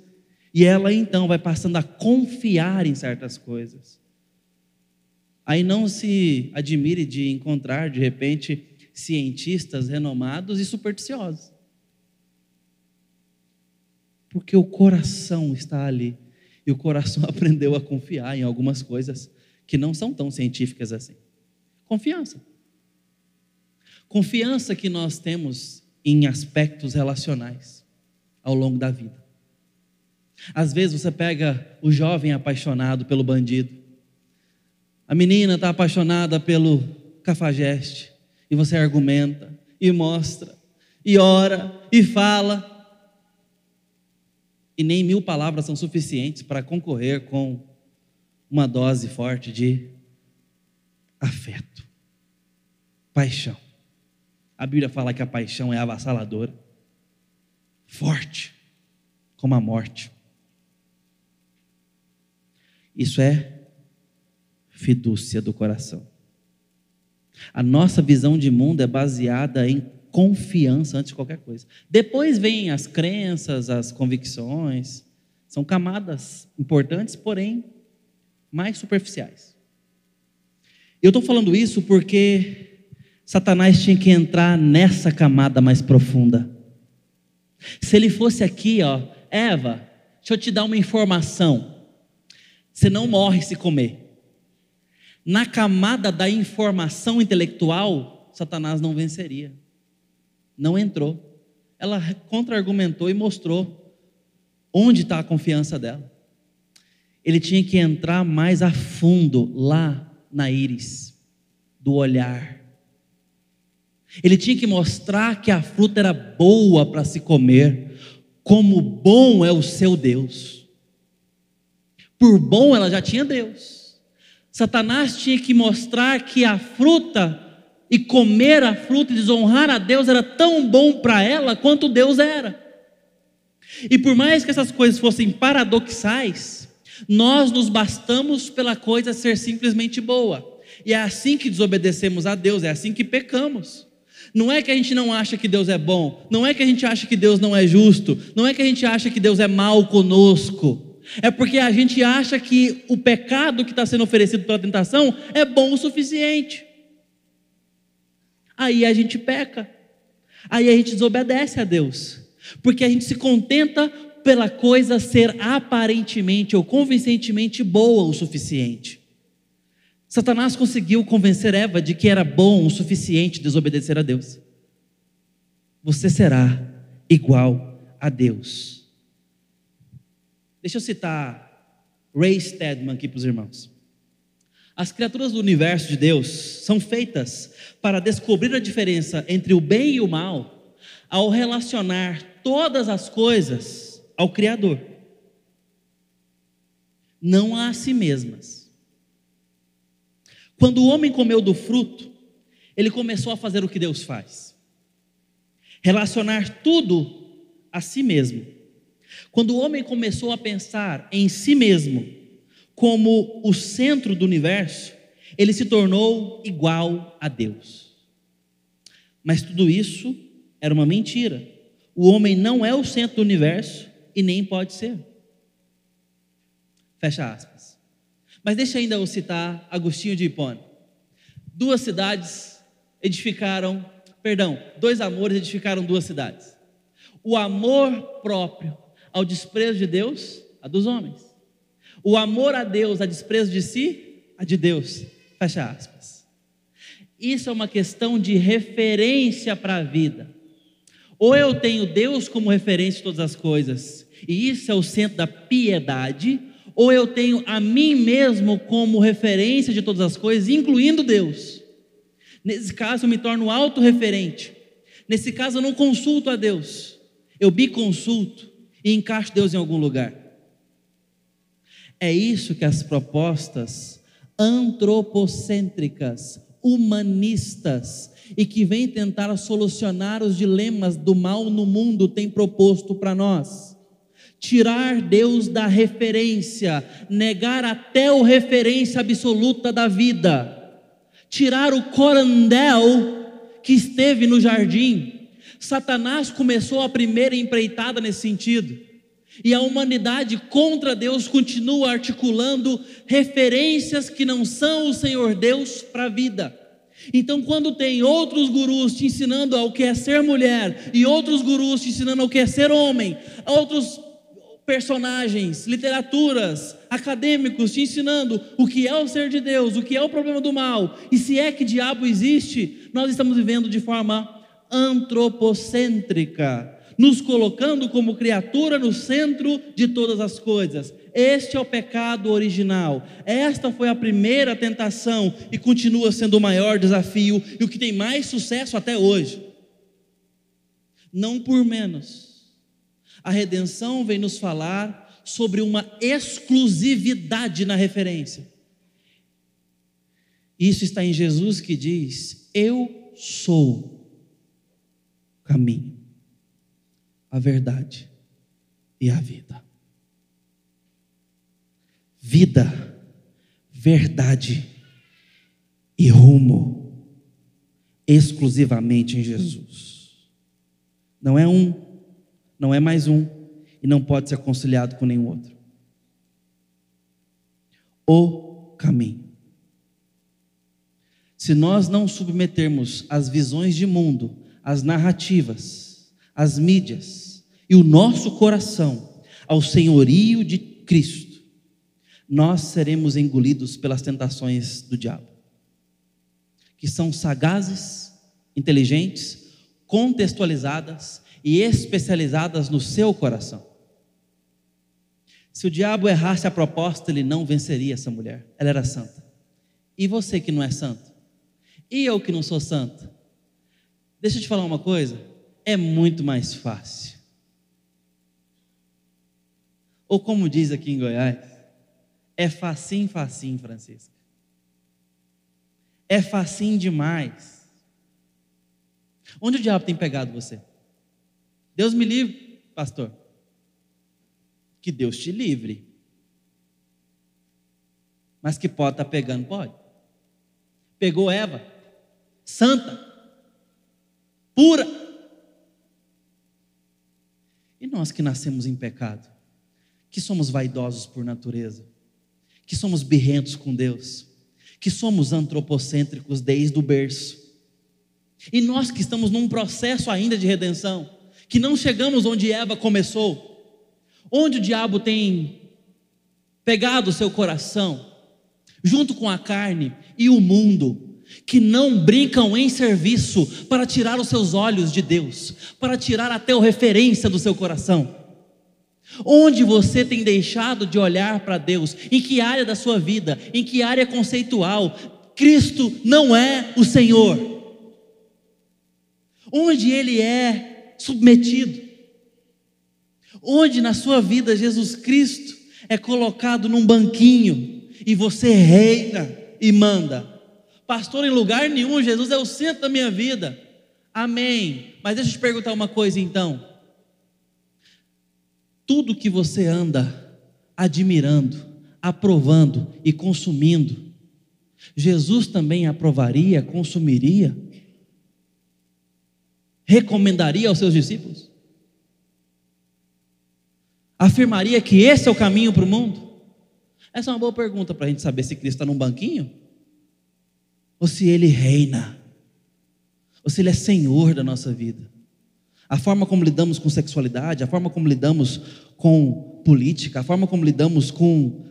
E 0.52 0.64
ela 0.64 0.92
então 0.92 1.28
vai 1.28 1.38
passando 1.38 1.76
a 1.76 1.82
confiar 1.82 2.86
em 2.86 2.94
certas 2.94 3.36
coisas. 3.36 4.00
Aí 5.44 5.62
não 5.62 5.86
se 5.86 6.50
admire 6.54 7.04
de 7.04 7.28
encontrar, 7.28 7.90
de 7.90 8.00
repente, 8.00 8.64
cientistas 8.94 9.88
renomados 9.88 10.58
e 10.58 10.64
supersticiosos. 10.64 11.52
Porque 14.30 14.56
o 14.56 14.64
coração 14.64 15.52
está 15.52 15.86
ali 15.86 16.16
e 16.66 16.72
o 16.72 16.76
coração 16.76 17.24
aprendeu 17.28 17.74
a 17.74 17.80
confiar 17.80 18.36
em 18.36 18.42
algumas 18.42 18.82
coisas 18.82 19.30
que 19.66 19.78
não 19.78 19.94
são 19.94 20.12
tão 20.12 20.30
científicas 20.30 20.92
assim. 20.92 21.14
Confiança. 21.86 22.40
Confiança 24.08 24.74
que 24.74 24.88
nós 24.88 25.18
temos 25.18 25.82
em 26.04 26.26
aspectos 26.26 26.94
relacionais 26.94 27.84
ao 28.42 28.54
longo 28.54 28.78
da 28.78 28.90
vida. 28.90 29.24
Às 30.54 30.72
vezes 30.72 31.00
você 31.00 31.10
pega 31.10 31.66
o 31.80 31.90
jovem 31.90 32.32
apaixonado 32.32 33.06
pelo 33.06 33.24
bandido, 33.24 33.70
a 35.06 35.14
menina 35.14 35.54
está 35.54 35.68
apaixonada 35.68 36.40
pelo 36.40 36.82
cafajeste, 37.22 38.12
e 38.50 38.56
você 38.56 38.76
argumenta, 38.76 39.58
e 39.80 39.90
mostra, 39.92 40.54
e 41.04 41.18
ora, 41.18 41.72
e 41.92 42.02
fala, 42.02 42.73
e 44.76 44.82
nem 44.82 45.04
mil 45.04 45.22
palavras 45.22 45.64
são 45.64 45.76
suficientes 45.76 46.42
para 46.42 46.62
concorrer 46.62 47.26
com 47.26 47.64
uma 48.50 48.66
dose 48.66 49.08
forte 49.08 49.52
de 49.52 49.90
afeto, 51.20 51.86
paixão. 53.12 53.56
A 54.56 54.66
Bíblia 54.66 54.88
fala 54.88 55.12
que 55.12 55.22
a 55.22 55.26
paixão 55.26 55.72
é 55.72 55.78
avassaladora, 55.78 56.54
forte, 57.86 58.54
como 59.36 59.54
a 59.54 59.60
morte. 59.60 60.10
Isso 62.96 63.20
é 63.20 63.62
fidúcia 64.70 65.42
do 65.42 65.52
coração. 65.52 66.06
A 67.52 67.62
nossa 67.62 68.00
visão 68.00 68.38
de 68.38 68.50
mundo 68.50 68.80
é 68.80 68.86
baseada 68.86 69.68
em 69.68 69.80
confiança 70.14 70.96
antes 70.96 71.08
de 71.08 71.16
qualquer 71.16 71.38
coisa. 71.38 71.66
Depois 71.90 72.38
vêm 72.38 72.70
as 72.70 72.86
crenças, 72.86 73.68
as 73.68 73.90
convicções, 73.90 75.04
são 75.48 75.64
camadas 75.64 76.48
importantes, 76.56 77.16
porém 77.16 77.64
mais 78.48 78.78
superficiais. 78.78 79.56
Eu 81.02 81.08
estou 81.08 81.20
falando 81.20 81.56
isso 81.56 81.82
porque 81.82 82.86
Satanás 83.26 83.82
tinha 83.82 83.96
que 83.96 84.08
entrar 84.08 84.56
nessa 84.56 85.10
camada 85.10 85.60
mais 85.60 85.82
profunda. 85.82 86.48
Se 87.82 87.96
ele 87.96 88.08
fosse 88.08 88.44
aqui, 88.44 88.84
ó, 88.84 89.02
Eva, 89.28 89.84
deixa 90.20 90.34
eu 90.34 90.38
te 90.38 90.52
dar 90.52 90.62
uma 90.62 90.76
informação. 90.76 91.88
Você 92.72 92.88
não 92.88 93.08
morre 93.08 93.42
se 93.42 93.56
comer. 93.56 93.98
Na 95.26 95.44
camada 95.44 96.12
da 96.12 96.30
informação 96.30 97.20
intelectual, 97.20 98.30
Satanás 98.32 98.80
não 98.80 98.94
venceria 98.94 99.63
não 100.56 100.78
entrou. 100.78 101.42
Ela 101.78 102.00
contra-argumentou 102.28 103.10
e 103.10 103.14
mostrou 103.14 103.94
onde 104.72 105.02
está 105.02 105.18
a 105.18 105.24
confiança 105.24 105.78
dela. 105.78 106.10
Ele 107.24 107.40
tinha 107.40 107.62
que 107.64 107.78
entrar 107.78 108.24
mais 108.24 108.62
a 108.62 108.70
fundo 108.70 109.50
lá 109.54 110.10
na 110.30 110.50
íris 110.50 111.14
do 111.80 111.94
olhar. 111.94 112.60
Ele 114.22 114.36
tinha 114.36 114.56
que 114.56 114.66
mostrar 114.66 115.40
que 115.40 115.50
a 115.50 115.62
fruta 115.62 116.00
era 116.00 116.12
boa 116.12 116.86
para 116.86 117.04
se 117.04 117.20
comer, 117.20 117.98
como 118.42 118.80
bom 118.80 119.44
é 119.44 119.50
o 119.50 119.62
seu 119.62 119.96
Deus. 119.96 120.68
Por 122.18 122.38
bom 122.38 122.76
ela 122.76 122.90
já 122.90 123.02
tinha 123.02 123.24
Deus. 123.24 123.98
Satanás 124.52 125.16
tinha 125.16 125.38
que 125.38 125.52
mostrar 125.52 126.24
que 126.24 126.44
a 126.44 126.58
fruta 126.58 127.43
e 127.90 127.98
comer 127.98 128.62
a 128.62 128.74
fruta 128.74 129.12
e 129.12 129.16
desonrar 129.16 129.70
a 129.70 129.78
Deus 129.78 130.08
era 130.08 130.22
tão 130.22 130.66
bom 130.68 130.94
para 130.94 131.22
ela 131.22 131.54
quanto 131.54 131.88
Deus 131.88 132.18
era. 132.18 132.62
E 133.90 133.98
por 133.98 134.14
mais 134.14 134.44
que 134.44 134.50
essas 134.50 134.70
coisas 134.70 134.98
fossem 134.98 135.30
paradoxais, 135.30 136.68
nós 137.08 137.50
nos 137.50 137.68
bastamos 137.68 138.48
pela 138.48 138.76
coisa 138.76 139.12
ser 139.12 139.36
simplesmente 139.36 140.00
boa. 140.00 140.60
E 140.84 140.92
é 140.92 141.00
assim 141.00 141.36
que 141.36 141.50
desobedecemos 141.50 142.26
a 142.26 142.34
Deus, 142.34 142.62
é 142.62 142.70
assim 142.70 142.92
que 142.92 143.04
pecamos. 143.04 143.86
Não 144.32 144.50
é 144.50 144.62
que 144.62 144.70
a 144.70 144.74
gente 144.74 144.94
não 144.94 145.12
acha 145.12 145.36
que 145.36 145.46
Deus 145.46 145.68
é 145.68 145.78
bom, 145.78 146.26
não 146.30 146.46
é 146.46 146.54
que 146.54 146.62
a 146.62 146.66
gente 146.66 146.84
acha 146.84 147.06
que 147.06 147.16
Deus 147.16 147.38
não 147.38 147.54
é 147.54 147.66
justo, 147.66 148.18
não 148.34 148.46
é 148.46 148.54
que 148.54 148.62
a 148.62 148.64
gente 148.64 148.84
acha 148.84 149.10
que 149.10 149.20
Deus 149.20 149.38
é 149.38 149.46
mal 149.46 149.86
conosco. 149.86 150.98
É 151.22 151.30
porque 151.30 151.58
a 151.58 151.70
gente 151.70 152.02
acha 152.02 152.38
que 152.38 152.84
o 152.88 152.96
pecado 152.96 153.64
que 153.64 153.70
está 153.70 153.84
sendo 153.84 154.04
oferecido 154.04 154.44
pela 154.44 154.58
tentação 154.58 155.14
é 155.34 155.44
bom 155.44 155.72
o 155.72 155.76
suficiente. 155.76 156.64
Aí 158.56 158.84
a 158.84 158.94
gente 158.94 159.18
peca, 159.18 159.68
aí 160.48 160.68
a 160.68 160.72
gente 160.76 160.92
desobedece 160.92 161.60
a 161.60 161.64
Deus, 161.64 162.20
porque 162.62 162.84
a 162.84 162.88
gente 162.88 163.04
se 163.04 163.16
contenta 163.16 163.88
pela 164.22 164.48
coisa 164.48 164.98
ser 164.98 165.40
aparentemente 165.40 166.56
ou 166.56 166.64
convincentemente 166.64 167.62
boa 167.62 168.04
o 168.04 168.14
suficiente. 168.14 169.00
Satanás 170.08 170.54
conseguiu 170.54 171.04
convencer 171.04 171.54
Eva 171.54 171.82
de 171.82 171.94
que 171.94 172.08
era 172.08 172.22
bom 172.22 172.64
o 172.64 172.70
suficiente 172.70 173.40
desobedecer 173.40 173.98
a 173.98 174.02
Deus. 174.02 174.38
Você 175.82 176.08
será 176.08 176.58
igual 177.10 177.96
a 178.00 178.08
Deus. 178.08 178.88
Deixa 180.62 180.78
eu 180.78 180.80
citar 180.80 181.44
Ray 182.16 182.40
Stedman 182.40 182.94
aqui 182.94 183.08
para 183.08 183.18
os 183.18 183.24
irmãos. 183.24 183.70
As 184.76 184.90
criaturas 184.90 185.32
do 185.32 185.38
universo 185.38 185.88
de 185.88 185.96
Deus 185.96 186.28
são 186.64 186.80
feitas 186.80 187.52
para 187.84 188.00
descobrir 188.00 188.54
a 188.54 188.58
diferença 188.58 189.26
entre 189.28 189.52
o 189.52 189.60
bem 189.60 189.96
e 189.96 190.00
o 190.00 190.08
mal 190.08 190.74
ao 191.06 191.28
relacionar 191.28 192.22
todas 192.42 192.88
as 192.88 193.10
coisas 193.10 194.02
ao 194.16 194.32
Criador, 194.32 194.80
não 197.20 197.54
a 197.54 197.74
si 197.74 197.92
mesmas. 197.92 198.72
Quando 200.58 200.78
o 200.78 200.86
homem 200.86 201.12
comeu 201.12 201.42
do 201.42 201.52
fruto, 201.52 202.10
ele 202.74 202.90
começou 202.90 203.30
a 203.34 203.36
fazer 203.36 203.62
o 203.62 203.68
que 203.68 203.78
Deus 203.78 204.02
faz: 204.02 204.56
relacionar 205.82 206.62
tudo 206.62 207.36
a 207.70 207.82
si 207.82 208.02
mesmo. 208.02 208.46
Quando 209.30 209.54
o 209.54 209.58
homem 209.58 209.84
começou 209.84 210.32
a 210.32 210.38
pensar 210.38 211.06
em 211.12 211.28
si 211.28 211.54
mesmo 211.54 212.06
como 212.74 213.42
o 213.44 213.52
centro 213.52 214.16
do 214.16 214.24
universo, 214.24 214.94
ele 215.36 215.52
se 215.52 215.64
tornou 215.64 216.42
igual 216.44 217.16
a 217.20 217.28
Deus. 217.28 217.94
Mas 219.22 219.42
tudo 219.42 219.68
isso 219.68 220.14
era 220.60 220.72
uma 220.72 220.86
mentira. 220.86 221.46
O 221.94 222.08
homem 222.08 222.36
não 222.36 222.64
é 222.64 222.74
o 222.74 222.84
centro 222.84 223.16
do 223.16 223.22
universo 223.22 223.88
e 224.14 224.22
nem 224.22 224.44
pode 224.44 224.72
ser. 224.72 224.98
Fecha 226.98 227.32
aspas. 227.32 227.78
Mas 228.42 228.56
deixa 228.56 228.78
ainda 228.78 228.96
eu 228.96 229.06
citar 229.06 229.66
Agostinho 229.70 230.14
de 230.14 230.24
Hipona. 230.24 230.60
Duas 231.54 231.80
cidades 231.80 232.60
edificaram, 233.02 233.84
perdão, 234.22 234.58
dois 234.78 235.00
amores 235.00 235.36
edificaram 235.36 235.84
duas 235.84 236.04
cidades. 236.04 236.56
O 237.22 237.36
amor 237.36 238.20
próprio 238.22 238.76
ao 239.12 239.24
desprezo 239.24 239.78
de 239.78 239.86
Deus, 239.86 240.42
a 240.60 240.68
dos 240.68 240.86
homens. 240.86 241.34
O 242.02 242.16
amor 242.16 242.54
a 242.54 242.64
Deus 242.64 243.00
a 243.00 243.06
desprezo 243.06 243.50
de 243.50 243.62
si, 243.62 244.24
a 244.36 244.44
de 244.44 244.56
Deus. 244.56 245.04
Fecha 245.38 245.64
aspas. 245.64 246.26
Isso 247.18 247.48
é 247.48 247.52
uma 247.52 247.68
questão 247.68 248.18
de 248.18 248.34
referência 248.34 249.54
para 249.56 249.76
a 249.76 249.82
vida. 249.82 250.28
Ou 251.18 251.34
eu 251.34 251.54
tenho 251.54 251.86
Deus 251.86 252.28
como 252.28 252.50
referência 252.50 252.98
de 252.98 253.04
todas 253.04 253.20
as 253.20 253.36
coisas, 253.36 254.06
e 254.26 254.48
isso 254.48 254.70
é 254.70 254.74
o 254.74 254.82
centro 254.82 255.16
da 255.16 255.26
piedade, 255.26 256.40
ou 256.74 256.92
eu 256.92 257.06
tenho 257.06 257.42
a 257.46 257.60
mim 257.60 257.94
mesmo 257.94 258.58
como 258.58 258.98
referência 258.98 259.72
de 259.72 259.80
todas 259.80 260.00
as 260.00 260.16
coisas, 260.16 260.48
incluindo 260.48 261.02
Deus. 261.02 261.62
Nesse 262.44 262.74
caso, 262.74 263.04
eu 263.04 263.08
me 263.08 263.16
torno 263.16 263.50
autorreferente. 263.50 264.52
Nesse 265.08 265.32
caso, 265.32 265.58
eu 265.58 265.62
não 265.62 265.72
consulto 265.72 266.28
a 266.30 266.36
Deus, 266.36 266.98
eu 267.38 267.50
me 267.50 267.68
consulto 267.68 268.50
e 268.84 268.92
encaixo 268.92 269.32
Deus 269.32 269.54
em 269.54 269.56
algum 269.56 269.78
lugar. 269.78 270.12
É 272.00 272.12
isso 272.12 272.54
que 272.54 272.64
as 272.64 272.82
propostas 272.82 274.02
antropocêntricas, 274.38 276.40
humanistas 276.62 278.12
e 278.36 278.46
que 278.46 278.64
vêm 278.64 278.88
tentar 278.88 279.36
solucionar 279.36 280.22
os 280.22 280.36
dilemas 280.36 280.96
do 280.96 281.14
mal 281.14 281.50
no 281.50 281.66
mundo 281.66 282.08
têm 282.08 282.30
proposto 282.30 282.94
para 282.94 283.14
nós 283.14 283.74
tirar 284.44 285.00
Deus 285.00 285.48
da 285.48 285.66
referência, 285.66 286.84
negar 287.08 287.64
até 287.64 288.12
o 288.12 288.20
referência 288.20 289.00
absoluta 289.00 289.72
da 289.72 289.88
vida, 289.88 290.82
tirar 291.30 291.72
o 291.72 291.84
corandel 291.84 293.30
que 293.62 293.72
esteve 293.72 294.26
no 294.26 294.38
jardim. 294.38 295.28
Satanás 295.58 296.30
começou 296.30 296.82
a 296.82 296.90
primeira 296.90 297.34
empreitada 297.34 298.02
nesse 298.02 298.20
sentido. 298.20 298.78
E 299.42 299.54
a 299.54 299.60
humanidade 299.60 300.36
contra 300.50 300.94
Deus 300.94 301.26
continua 301.26 301.92
articulando 301.92 302.80
referências 303.06 304.10
que 304.10 304.24
não 304.24 304.44
são 304.44 304.90
o 304.90 304.94
Senhor 304.94 305.34
Deus 305.34 305.82
para 305.82 306.04
a 306.04 306.08
vida. 306.08 306.60
Então, 307.12 307.42
quando 307.42 307.72
tem 307.72 308.02
outros 308.02 308.48
gurus 308.48 308.94
te 308.94 309.06
ensinando 309.06 309.56
ao 309.56 309.72
que 309.72 309.82
é 309.82 309.94
ser 309.94 310.22
mulher, 310.22 310.90
e 310.94 311.04
outros 311.04 311.42
gurus 311.42 311.82
te 311.82 311.88
ensinando 311.88 312.22
ao 312.22 312.28
que 312.28 312.38
é 312.38 312.46
ser 312.46 312.70
homem, 312.70 313.16
outros 313.44 314.00
personagens, 314.64 315.66
literaturas, 315.66 316.76
acadêmicos 316.88 317.72
te 317.72 317.82
ensinando 317.82 318.40
o 318.56 318.66
que 318.66 318.88
é 318.88 318.96
o 318.96 319.06
ser 319.06 319.28
de 319.28 319.40
Deus, 319.40 319.76
o 319.76 319.82
que 319.82 319.96
é 319.96 320.02
o 320.02 320.08
problema 320.08 320.40
do 320.40 320.52
mal, 320.52 320.98
e 321.12 321.18
se 321.18 321.38
é 321.38 321.52
que 321.52 321.64
diabo 321.64 322.06
existe, 322.06 322.88
nós 322.92 323.10
estamos 323.10 323.36
vivendo 323.36 323.68
de 323.68 323.80
forma 323.80 324.42
antropocêntrica, 324.70 326.73
nos 326.98 327.20
colocando 327.20 327.88
como 327.88 328.16
criatura 328.16 328.78
no 328.78 328.92
centro 328.92 329.60
de 329.74 329.88
todas 329.88 330.20
as 330.20 330.38
coisas. 330.38 330.92
Este 331.12 331.56
é 331.56 331.60
o 331.60 331.64
pecado 331.64 332.30
original. 332.30 333.06
Esta 333.24 333.72
foi 333.72 333.88
a 333.88 333.94
primeira 333.94 334.56
tentação 334.56 335.34
e 335.50 335.58
continua 335.58 336.10
sendo 336.12 336.36
o 336.36 336.40
maior 336.40 336.78
desafio 336.78 337.42
e 337.58 337.64
o 337.64 337.68
que 337.68 337.78
tem 337.78 337.92
mais 337.92 338.26
sucesso 338.26 338.76
até 338.76 338.96
hoje. 338.96 339.42
Não 341.12 341.38
por 341.38 341.64
menos 341.64 342.34
a 343.24 343.30
redenção 343.30 344.04
vem 344.04 344.18
nos 344.18 344.36
falar 344.36 345.22
sobre 345.24 345.62
uma 345.62 345.90
exclusividade 345.98 347.64
na 347.64 347.74
referência. 347.74 348.46
Isso 350.58 350.84
está 350.84 351.02
em 351.02 351.12
Jesus 351.12 351.58
que 351.58 351.74
diz: 351.74 352.50
Eu 352.52 353.12
sou 353.16 354.06
o 355.40 355.44
caminho, 355.44 355.96
a 357.34 357.38
verdade 357.40 358.08
e 359.00 359.10
a 359.10 359.20
vida. 359.20 359.60
Vida, 362.20 362.96
verdade 363.72 364.64
e 365.98 366.08
rumo 366.08 367.10
exclusivamente 368.06 369.18
em 369.18 369.24
Jesus. 369.24 370.30
Não 371.20 371.36
é 371.36 371.44
um 371.44 371.74
não 372.56 372.72
é 372.72 372.78
mais 372.78 373.08
um 373.08 373.26
e 373.82 373.86
não 373.88 374.00
pode 374.00 374.28
ser 374.28 374.38
conciliado 374.38 374.94
com 374.94 375.04
nenhum 375.04 375.26
outro. 375.26 375.56
O 378.06 378.76
caminho. 378.78 379.24
Se 381.36 381.52
nós 381.52 381.88
não 381.88 382.06
submetermos 382.06 383.04
as 383.08 383.28
visões 383.28 383.74
de 383.74 383.86
mundo, 383.86 384.38
as 384.62 384.84
narrativas, 384.84 385.83
as 386.34 386.58
mídias 386.58 387.44
e 387.68 387.74
o 387.74 387.84
nosso 387.84 388.32
coração 388.32 389.22
ao 389.46 389.62
senhorio 389.62 390.44
de 390.44 390.58
Cristo, 390.58 391.42
nós 392.28 392.62
seremos 392.62 393.16
engolidos 393.16 393.76
pelas 393.76 394.02
tentações 394.02 394.82
do 394.82 394.96
diabo, 394.96 395.26
que 396.76 396.88
são 396.88 397.12
sagazes, 397.12 398.12
inteligentes, 398.56 399.44
contextualizadas 399.86 401.22
e 401.42 401.60
especializadas 401.60 402.68
no 402.68 402.80
seu 402.80 403.12
coração. 403.12 403.64
Se 405.52 405.68
o 405.68 405.70
diabo 405.70 406.08
errasse 406.08 406.46
a 406.46 406.50
proposta, 406.50 407.12
ele 407.12 407.22
não 407.22 407.46
venceria 407.46 407.94
essa 407.94 408.10
mulher. 408.10 408.44
Ela 408.58 408.70
era 408.70 408.82
santa. 408.82 409.24
E 409.96 410.08
você 410.08 410.40
que 410.40 410.50
não 410.50 410.62
é 410.62 410.70
santo? 410.70 411.12
E 411.88 412.04
eu 412.04 412.18
que 412.18 412.32
não 412.32 412.42
sou 412.42 412.58
santo? 412.58 413.08
Deixa 414.20 414.38
eu 414.38 414.42
te 414.42 414.48
falar 414.48 414.64
uma 414.64 414.80
coisa: 414.80 415.16
é 415.64 415.76
muito 415.76 416.22
mais 416.22 416.54
fácil. 416.54 417.18
Ou 420.06 420.20
como 420.20 420.48
diz 420.48 420.70
aqui 420.70 420.92
em 420.92 420.98
Goiás, 420.98 421.38
é 422.36 422.48
facinho, 422.48 423.08
facinho, 423.08 423.58
Francisco. 423.58 424.12
É 426.08 426.20
facinho 426.20 426.78
demais. 426.78 427.68
Onde 429.40 429.56
o 429.56 429.62
diabo 429.62 429.84
tem 429.84 429.96
pegado 429.96 430.32
você? 430.32 430.60
Deus 431.74 431.94
me 431.94 432.04
livre, 432.04 432.62
pastor. 432.74 433.10
Que 434.80 434.92
Deus 434.92 435.16
te 435.16 435.32
livre. 435.32 435.88
Mas 438.42 438.58
que 438.58 438.68
pode 438.68 438.94
estar 438.94 439.04
tá 439.04 439.10
pegando, 439.10 439.46
pode. 439.46 439.72
Pegou 440.98 441.30
Eva, 441.30 441.64
santa, 442.44 442.98
pura. 444.54 445.03
Nós 447.94 448.10
que 448.10 448.22
nascemos 448.22 448.66
em 448.66 448.74
pecado, 448.74 449.24
que 450.10 450.20
somos 450.20 450.50
vaidosos 450.50 451.06
por 451.06 451.24
natureza, 451.24 451.86
que 452.66 452.74
somos 452.74 453.04
birrentos 453.04 453.54
com 453.54 453.72
Deus, 453.72 454.26
que 454.80 454.90
somos 454.90 455.32
antropocêntricos 455.32 456.40
desde 456.40 456.76
o 456.76 456.82
berço. 456.82 457.38
E 458.52 458.60
nós 458.60 458.90
que 458.90 459.00
estamos 459.00 459.30
num 459.30 459.48
processo 459.48 460.10
ainda 460.10 460.36
de 460.36 460.44
redenção, 460.44 461.08
que 461.48 461.60
não 461.60 461.76
chegamos 461.76 462.26
onde 462.26 462.50
Eva 462.50 462.76
começou, 462.76 463.80
onde 464.28 464.58
o 464.58 464.60
diabo 464.60 464.98
tem 464.98 465.70
pegado 466.64 467.10
o 467.10 467.12
seu 467.12 467.30
coração, 467.30 468.12
junto 468.82 469.14
com 469.14 469.30
a 469.30 469.38
carne 469.38 469.94
e 470.18 470.28
o 470.28 470.40
mundo, 470.40 471.13
que 471.46 471.60
não 471.60 471.98
brincam 471.98 472.56
em 472.56 472.68
serviço 472.68 473.46
para 473.68 473.86
tirar 473.86 474.18
os 474.18 474.28
seus 474.28 474.54
olhos 474.54 474.92
de 474.92 475.02
Deus, 475.02 475.54
para 475.78 475.96
tirar 475.96 476.30
até 476.30 476.52
a 476.52 476.60
referência 476.60 477.28
do 477.28 477.38
seu 477.38 477.54
coração. 477.54 478.14
Onde 479.24 479.62
você 479.62 480.04
tem 480.04 480.24
deixado 480.24 480.86
de 480.86 480.98
olhar 480.98 481.40
para 481.40 481.58
Deus? 481.58 481.96
Em 482.10 482.20
que 482.20 482.40
área 482.40 482.64
da 482.64 482.74
sua 482.74 482.98
vida? 482.98 483.38
Em 483.52 483.62
que 483.62 483.82
área 483.82 484.06
conceitual? 484.06 484.98
Cristo 485.36 485.92
não 486.04 486.34
é 486.34 486.72
o 486.76 486.84
Senhor. 486.84 487.38
Onde 489.52 489.90
Ele 489.90 490.20
é 490.20 490.94
submetido? 490.98 491.80
Onde 493.42 493.80
na 493.80 493.92
sua 493.92 494.20
vida 494.22 494.56
Jesus 494.56 494.96
Cristo 494.96 495.54
é 495.88 495.98
colocado 495.98 496.68
num 496.68 496.84
banquinho 496.84 497.82
e 498.06 498.14
você 498.14 498.52
reina 498.52 499.30
e 499.60 499.70
manda? 499.70 500.33
Pastor, 500.86 501.24
em 501.24 501.30
lugar 501.30 501.68
nenhum, 501.70 502.02
Jesus 502.02 502.30
é 502.30 502.36
o 502.36 502.44
centro 502.44 502.82
da 502.82 502.88
minha 502.88 503.10
vida. 503.10 503.58
Amém. 504.12 504.94
Mas 505.02 505.16
deixa 505.16 505.30
eu 505.30 505.34
te 505.34 505.38
perguntar 505.38 505.72
uma 505.72 505.88
coisa 505.88 506.20
então. 506.20 506.64
Tudo 508.86 509.14
que 509.14 509.30
você 509.30 509.66
anda 509.66 510.38
admirando, 510.76 511.64
aprovando 512.02 512.92
e 513.02 513.12
consumindo, 513.12 514.12
Jesus 514.94 515.46
também 515.46 515.86
aprovaria, 515.86 516.60
consumiria? 516.60 517.56
Recomendaria 519.86 520.68
aos 520.68 520.78
seus 520.78 520.92
discípulos? 520.92 521.50
Afirmaria 524.18 524.80
que 524.82 525.00
esse 525.00 525.28
é 525.28 525.30
o 525.30 525.34
caminho 525.34 525.72
para 525.72 525.84
o 525.84 525.86
mundo? 525.86 526.30
Essa 527.12 527.30
é 527.30 527.32
uma 527.32 527.38
boa 527.38 527.52
pergunta 527.52 527.94
para 527.94 528.06
a 528.06 528.08
gente 528.10 528.20
saber 528.20 528.42
se 528.42 528.54
Cristo 528.54 528.76
está 528.76 528.84
num 528.84 528.96
banquinho 528.96 529.63
ou 530.98 531.08
se 531.08 531.28
Ele 531.28 531.46
reina, 531.46 532.18
ou 533.42 533.50
se 533.50 533.60
Ele 533.60 533.70
é 533.70 533.74
Senhor 533.74 534.34
da 534.34 534.44
nossa 534.44 534.72
vida. 534.72 535.10
A 535.88 535.98
forma 535.98 536.26
como 536.26 536.42
lidamos 536.42 536.78
com 536.78 536.88
sexualidade, 536.88 537.62
a 537.62 537.66
forma 537.66 537.90
como 537.90 538.08
lidamos 538.08 538.60
com 538.96 539.60
política, 539.64 540.20
a 540.20 540.22
forma 540.22 540.46
como 540.46 540.64
lidamos 540.64 541.10
com 541.10 541.64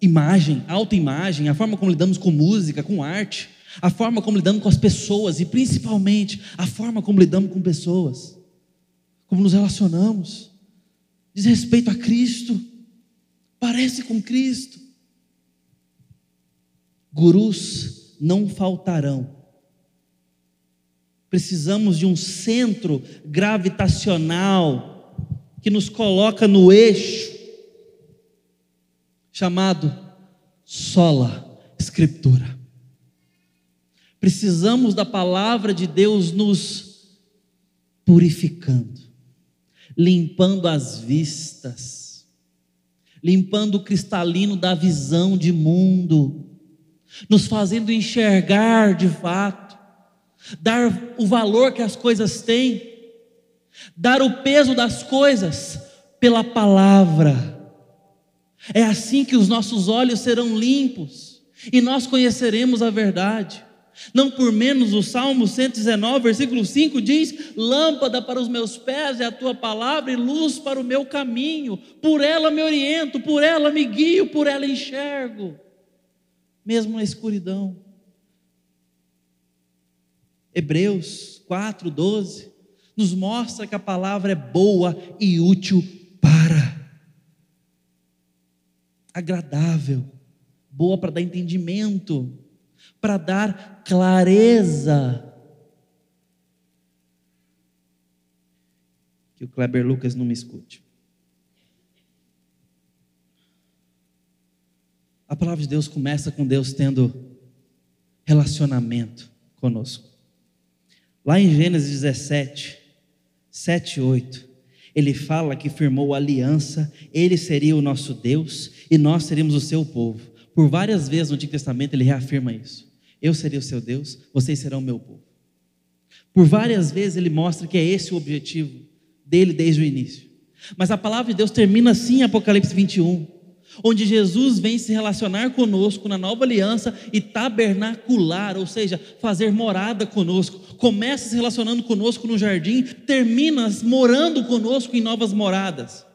imagem, 0.00 0.62
autoimagem, 0.68 1.48
a 1.48 1.54
forma 1.54 1.76
como 1.76 1.90
lidamos 1.90 2.18
com 2.18 2.30
música, 2.30 2.82
com 2.82 3.02
arte, 3.02 3.50
a 3.80 3.90
forma 3.90 4.22
como 4.22 4.36
lidamos 4.36 4.62
com 4.62 4.68
as 4.68 4.76
pessoas 4.76 5.40
e 5.40 5.44
principalmente 5.44 6.40
a 6.56 6.66
forma 6.66 7.02
como 7.02 7.18
lidamos 7.18 7.52
com 7.52 7.60
pessoas, 7.60 8.38
como 9.26 9.42
nos 9.42 9.52
relacionamos, 9.52 10.50
diz 11.34 11.44
respeito 11.44 11.90
a 11.90 11.94
Cristo 11.94 12.60
parece 13.58 14.02
com 14.04 14.20
Cristo. 14.20 14.78
Gurus 17.10 18.03
não 18.24 18.48
faltarão. 18.48 19.36
Precisamos 21.28 21.98
de 21.98 22.06
um 22.06 22.16
centro 22.16 23.02
gravitacional 23.26 25.14
que 25.60 25.68
nos 25.68 25.90
coloca 25.90 26.48
no 26.48 26.72
eixo 26.72 27.34
chamado 29.30 29.94
sola 30.64 31.60
escritura. 31.78 32.58
Precisamos 34.18 34.94
da 34.94 35.04
palavra 35.04 35.74
de 35.74 35.86
Deus 35.86 36.32
nos 36.32 37.18
purificando, 38.06 39.02
limpando 39.96 40.66
as 40.66 40.98
vistas 40.98 42.04
limpando 43.24 43.76
o 43.76 43.82
cristalino 43.82 44.54
da 44.54 44.74
visão 44.74 45.34
de 45.34 45.50
mundo, 45.50 46.44
nos 47.28 47.46
fazendo 47.46 47.92
enxergar 47.92 48.94
de 48.94 49.08
fato, 49.08 49.76
dar 50.60 51.14
o 51.16 51.26
valor 51.26 51.72
que 51.72 51.82
as 51.82 51.96
coisas 51.96 52.42
têm, 52.42 52.94
dar 53.96 54.22
o 54.22 54.42
peso 54.42 54.74
das 54.74 55.02
coisas 55.02 55.78
pela 56.20 56.44
palavra. 56.44 57.54
É 58.72 58.82
assim 58.82 59.24
que 59.24 59.36
os 59.36 59.48
nossos 59.48 59.88
olhos 59.88 60.20
serão 60.20 60.56
limpos 60.56 61.42
e 61.72 61.80
nós 61.80 62.06
conheceremos 62.06 62.82
a 62.82 62.90
verdade. 62.90 63.64
Não 64.12 64.30
por 64.30 64.50
menos 64.50 64.92
o 64.92 65.02
Salmo 65.02 65.46
119, 65.46 66.24
versículo 66.24 66.64
5 66.64 67.00
diz: 67.00 67.52
Lâmpada 67.56 68.20
para 68.20 68.40
os 68.40 68.48
meus 68.48 68.76
pés 68.76 69.20
é 69.20 69.26
a 69.26 69.32
tua 69.32 69.54
palavra 69.54 70.12
e 70.12 70.16
luz 70.16 70.58
para 70.58 70.80
o 70.80 70.84
meu 70.84 71.04
caminho. 71.04 71.76
Por 71.76 72.20
ela 72.20 72.50
me 72.50 72.60
oriento, 72.60 73.20
por 73.20 73.42
ela 73.42 73.70
me 73.70 73.84
guio, 73.84 74.26
por 74.26 74.46
ela 74.46 74.66
enxergo, 74.66 75.56
mesmo 76.64 76.96
na 76.96 77.02
escuridão. 77.02 77.76
Hebreus 80.54 81.42
4, 81.46 81.90
12 81.90 82.52
nos 82.96 83.12
mostra 83.12 83.66
que 83.66 83.74
a 83.74 83.78
palavra 83.78 84.32
é 84.32 84.36
boa 84.36 84.96
e 85.18 85.40
útil 85.40 85.82
para, 86.20 86.88
agradável, 89.12 90.04
boa 90.70 90.96
para 90.96 91.10
dar 91.10 91.20
entendimento 91.20 92.44
para 93.00 93.16
dar 93.16 93.82
clareza. 93.84 95.32
Que 99.36 99.44
o 99.44 99.48
Kleber 99.48 99.86
Lucas 99.86 100.14
não 100.14 100.24
me 100.24 100.32
escute. 100.32 100.83
A 105.34 105.36
palavra 105.36 105.62
de 105.62 105.68
Deus 105.68 105.88
começa 105.88 106.30
com 106.30 106.46
Deus 106.46 106.72
tendo 106.72 107.12
relacionamento 108.24 109.28
conosco. 109.56 110.08
Lá 111.26 111.40
em 111.40 111.52
Gênesis 111.52 111.90
17, 111.90 112.78
7 113.50 113.96
e 113.96 114.00
8, 114.00 114.48
ele 114.94 115.12
fala 115.12 115.56
que 115.56 115.68
firmou 115.68 116.14
aliança, 116.14 116.92
ele 117.12 117.36
seria 117.36 117.74
o 117.74 117.82
nosso 117.82 118.14
Deus 118.14 118.70
e 118.88 118.96
nós 118.96 119.24
seríamos 119.24 119.56
o 119.56 119.60
seu 119.60 119.84
povo. 119.84 120.20
Por 120.54 120.68
várias 120.68 121.08
vezes 121.08 121.30
no 121.30 121.34
Antigo 121.34 121.50
Testamento 121.50 121.94
ele 121.94 122.04
reafirma 122.04 122.52
isso. 122.52 122.88
Eu 123.20 123.34
serei 123.34 123.58
o 123.58 123.62
seu 123.62 123.80
Deus, 123.80 124.16
vocês 124.32 124.60
serão 124.60 124.78
o 124.78 124.82
meu 124.82 125.00
povo. 125.00 125.24
Por 126.32 126.46
várias 126.46 126.92
vezes 126.92 127.16
ele 127.16 127.28
mostra 127.28 127.66
que 127.66 127.76
é 127.76 127.84
esse 127.84 128.14
o 128.14 128.16
objetivo 128.16 128.82
dele 129.26 129.52
desde 129.52 129.80
o 129.80 129.84
início. 129.84 130.28
Mas 130.76 130.92
a 130.92 130.96
palavra 130.96 131.32
de 131.32 131.38
Deus 131.38 131.50
termina 131.50 131.90
assim 131.90 132.18
em 132.18 132.22
Apocalipse 132.22 132.72
21, 132.72 133.34
onde 133.82 134.06
Jesus 134.06 134.58
vem 134.58 134.78
se 134.78 134.92
relacionar 134.92 135.50
conosco 135.50 136.08
na 136.08 136.18
nova 136.18 136.44
aliança 136.44 136.96
e 137.12 137.20
tabernacular, 137.20 138.56
ou 138.56 138.66
seja, 138.66 139.00
fazer 139.20 139.50
morada 139.52 140.06
conosco. 140.06 140.58
Começa 140.76 141.28
se 141.28 141.36
relacionando 141.36 141.82
conosco 141.82 142.26
no 142.26 142.38
jardim, 142.38 142.82
termina 142.82 143.68
morando 143.82 144.44
conosco 144.44 144.94
em 144.96 145.00
novas 145.00 145.32
moradas. 145.32 146.06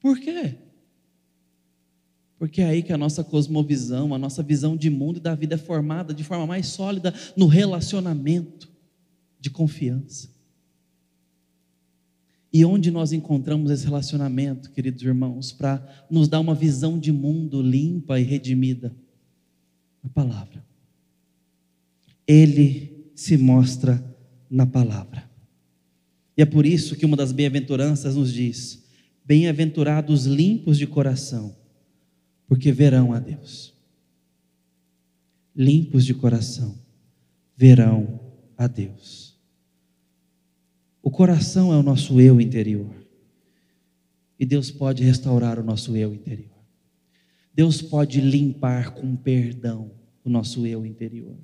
Por 0.00 0.18
quê? 0.18 0.54
Porque 2.38 2.62
é 2.62 2.66
aí 2.66 2.82
que 2.82 2.92
a 2.92 2.98
nossa 2.98 3.24
cosmovisão, 3.24 4.14
a 4.14 4.18
nossa 4.18 4.42
visão 4.42 4.76
de 4.76 4.88
mundo 4.88 5.16
e 5.16 5.20
da 5.20 5.34
vida 5.34 5.56
é 5.56 5.58
formada 5.58 6.14
de 6.14 6.22
forma 6.22 6.46
mais 6.46 6.68
sólida 6.68 7.12
no 7.36 7.46
relacionamento 7.46 8.68
de 9.40 9.50
confiança. 9.50 10.37
E 12.58 12.64
onde 12.64 12.90
nós 12.90 13.12
encontramos 13.12 13.70
esse 13.70 13.84
relacionamento, 13.84 14.72
queridos 14.72 15.00
irmãos, 15.04 15.52
para 15.52 15.80
nos 16.10 16.26
dar 16.26 16.40
uma 16.40 16.56
visão 16.56 16.98
de 16.98 17.12
mundo 17.12 17.62
limpa 17.62 18.18
e 18.18 18.24
redimida? 18.24 18.92
Na 20.02 20.10
palavra. 20.10 20.66
Ele 22.26 23.12
se 23.14 23.36
mostra 23.36 24.04
na 24.50 24.66
palavra. 24.66 25.30
E 26.36 26.42
é 26.42 26.44
por 26.44 26.66
isso 26.66 26.96
que 26.96 27.06
uma 27.06 27.16
das 27.16 27.30
bem-aventuranças 27.30 28.16
nos 28.16 28.32
diz: 28.32 28.84
Bem-aventurados 29.24 30.26
limpos 30.26 30.76
de 30.76 30.86
coração 30.88 31.54
porque 32.48 32.72
verão 32.72 33.12
a 33.12 33.20
Deus. 33.20 33.72
limpos 35.54 36.04
de 36.04 36.12
coração, 36.12 36.76
verão 37.56 38.18
a 38.56 38.66
Deus. 38.66 39.27
O 41.08 41.10
coração 41.10 41.72
é 41.72 41.76
o 41.78 41.82
nosso 41.82 42.20
eu 42.20 42.38
interior. 42.38 42.94
E 44.38 44.44
Deus 44.44 44.70
pode 44.70 45.02
restaurar 45.02 45.58
o 45.58 45.64
nosso 45.64 45.96
eu 45.96 46.12
interior. 46.12 46.58
Deus 47.54 47.80
pode 47.80 48.20
limpar 48.20 48.90
com 48.90 49.16
perdão 49.16 49.90
o 50.22 50.28
nosso 50.28 50.66
eu 50.66 50.84
interior. 50.84 51.34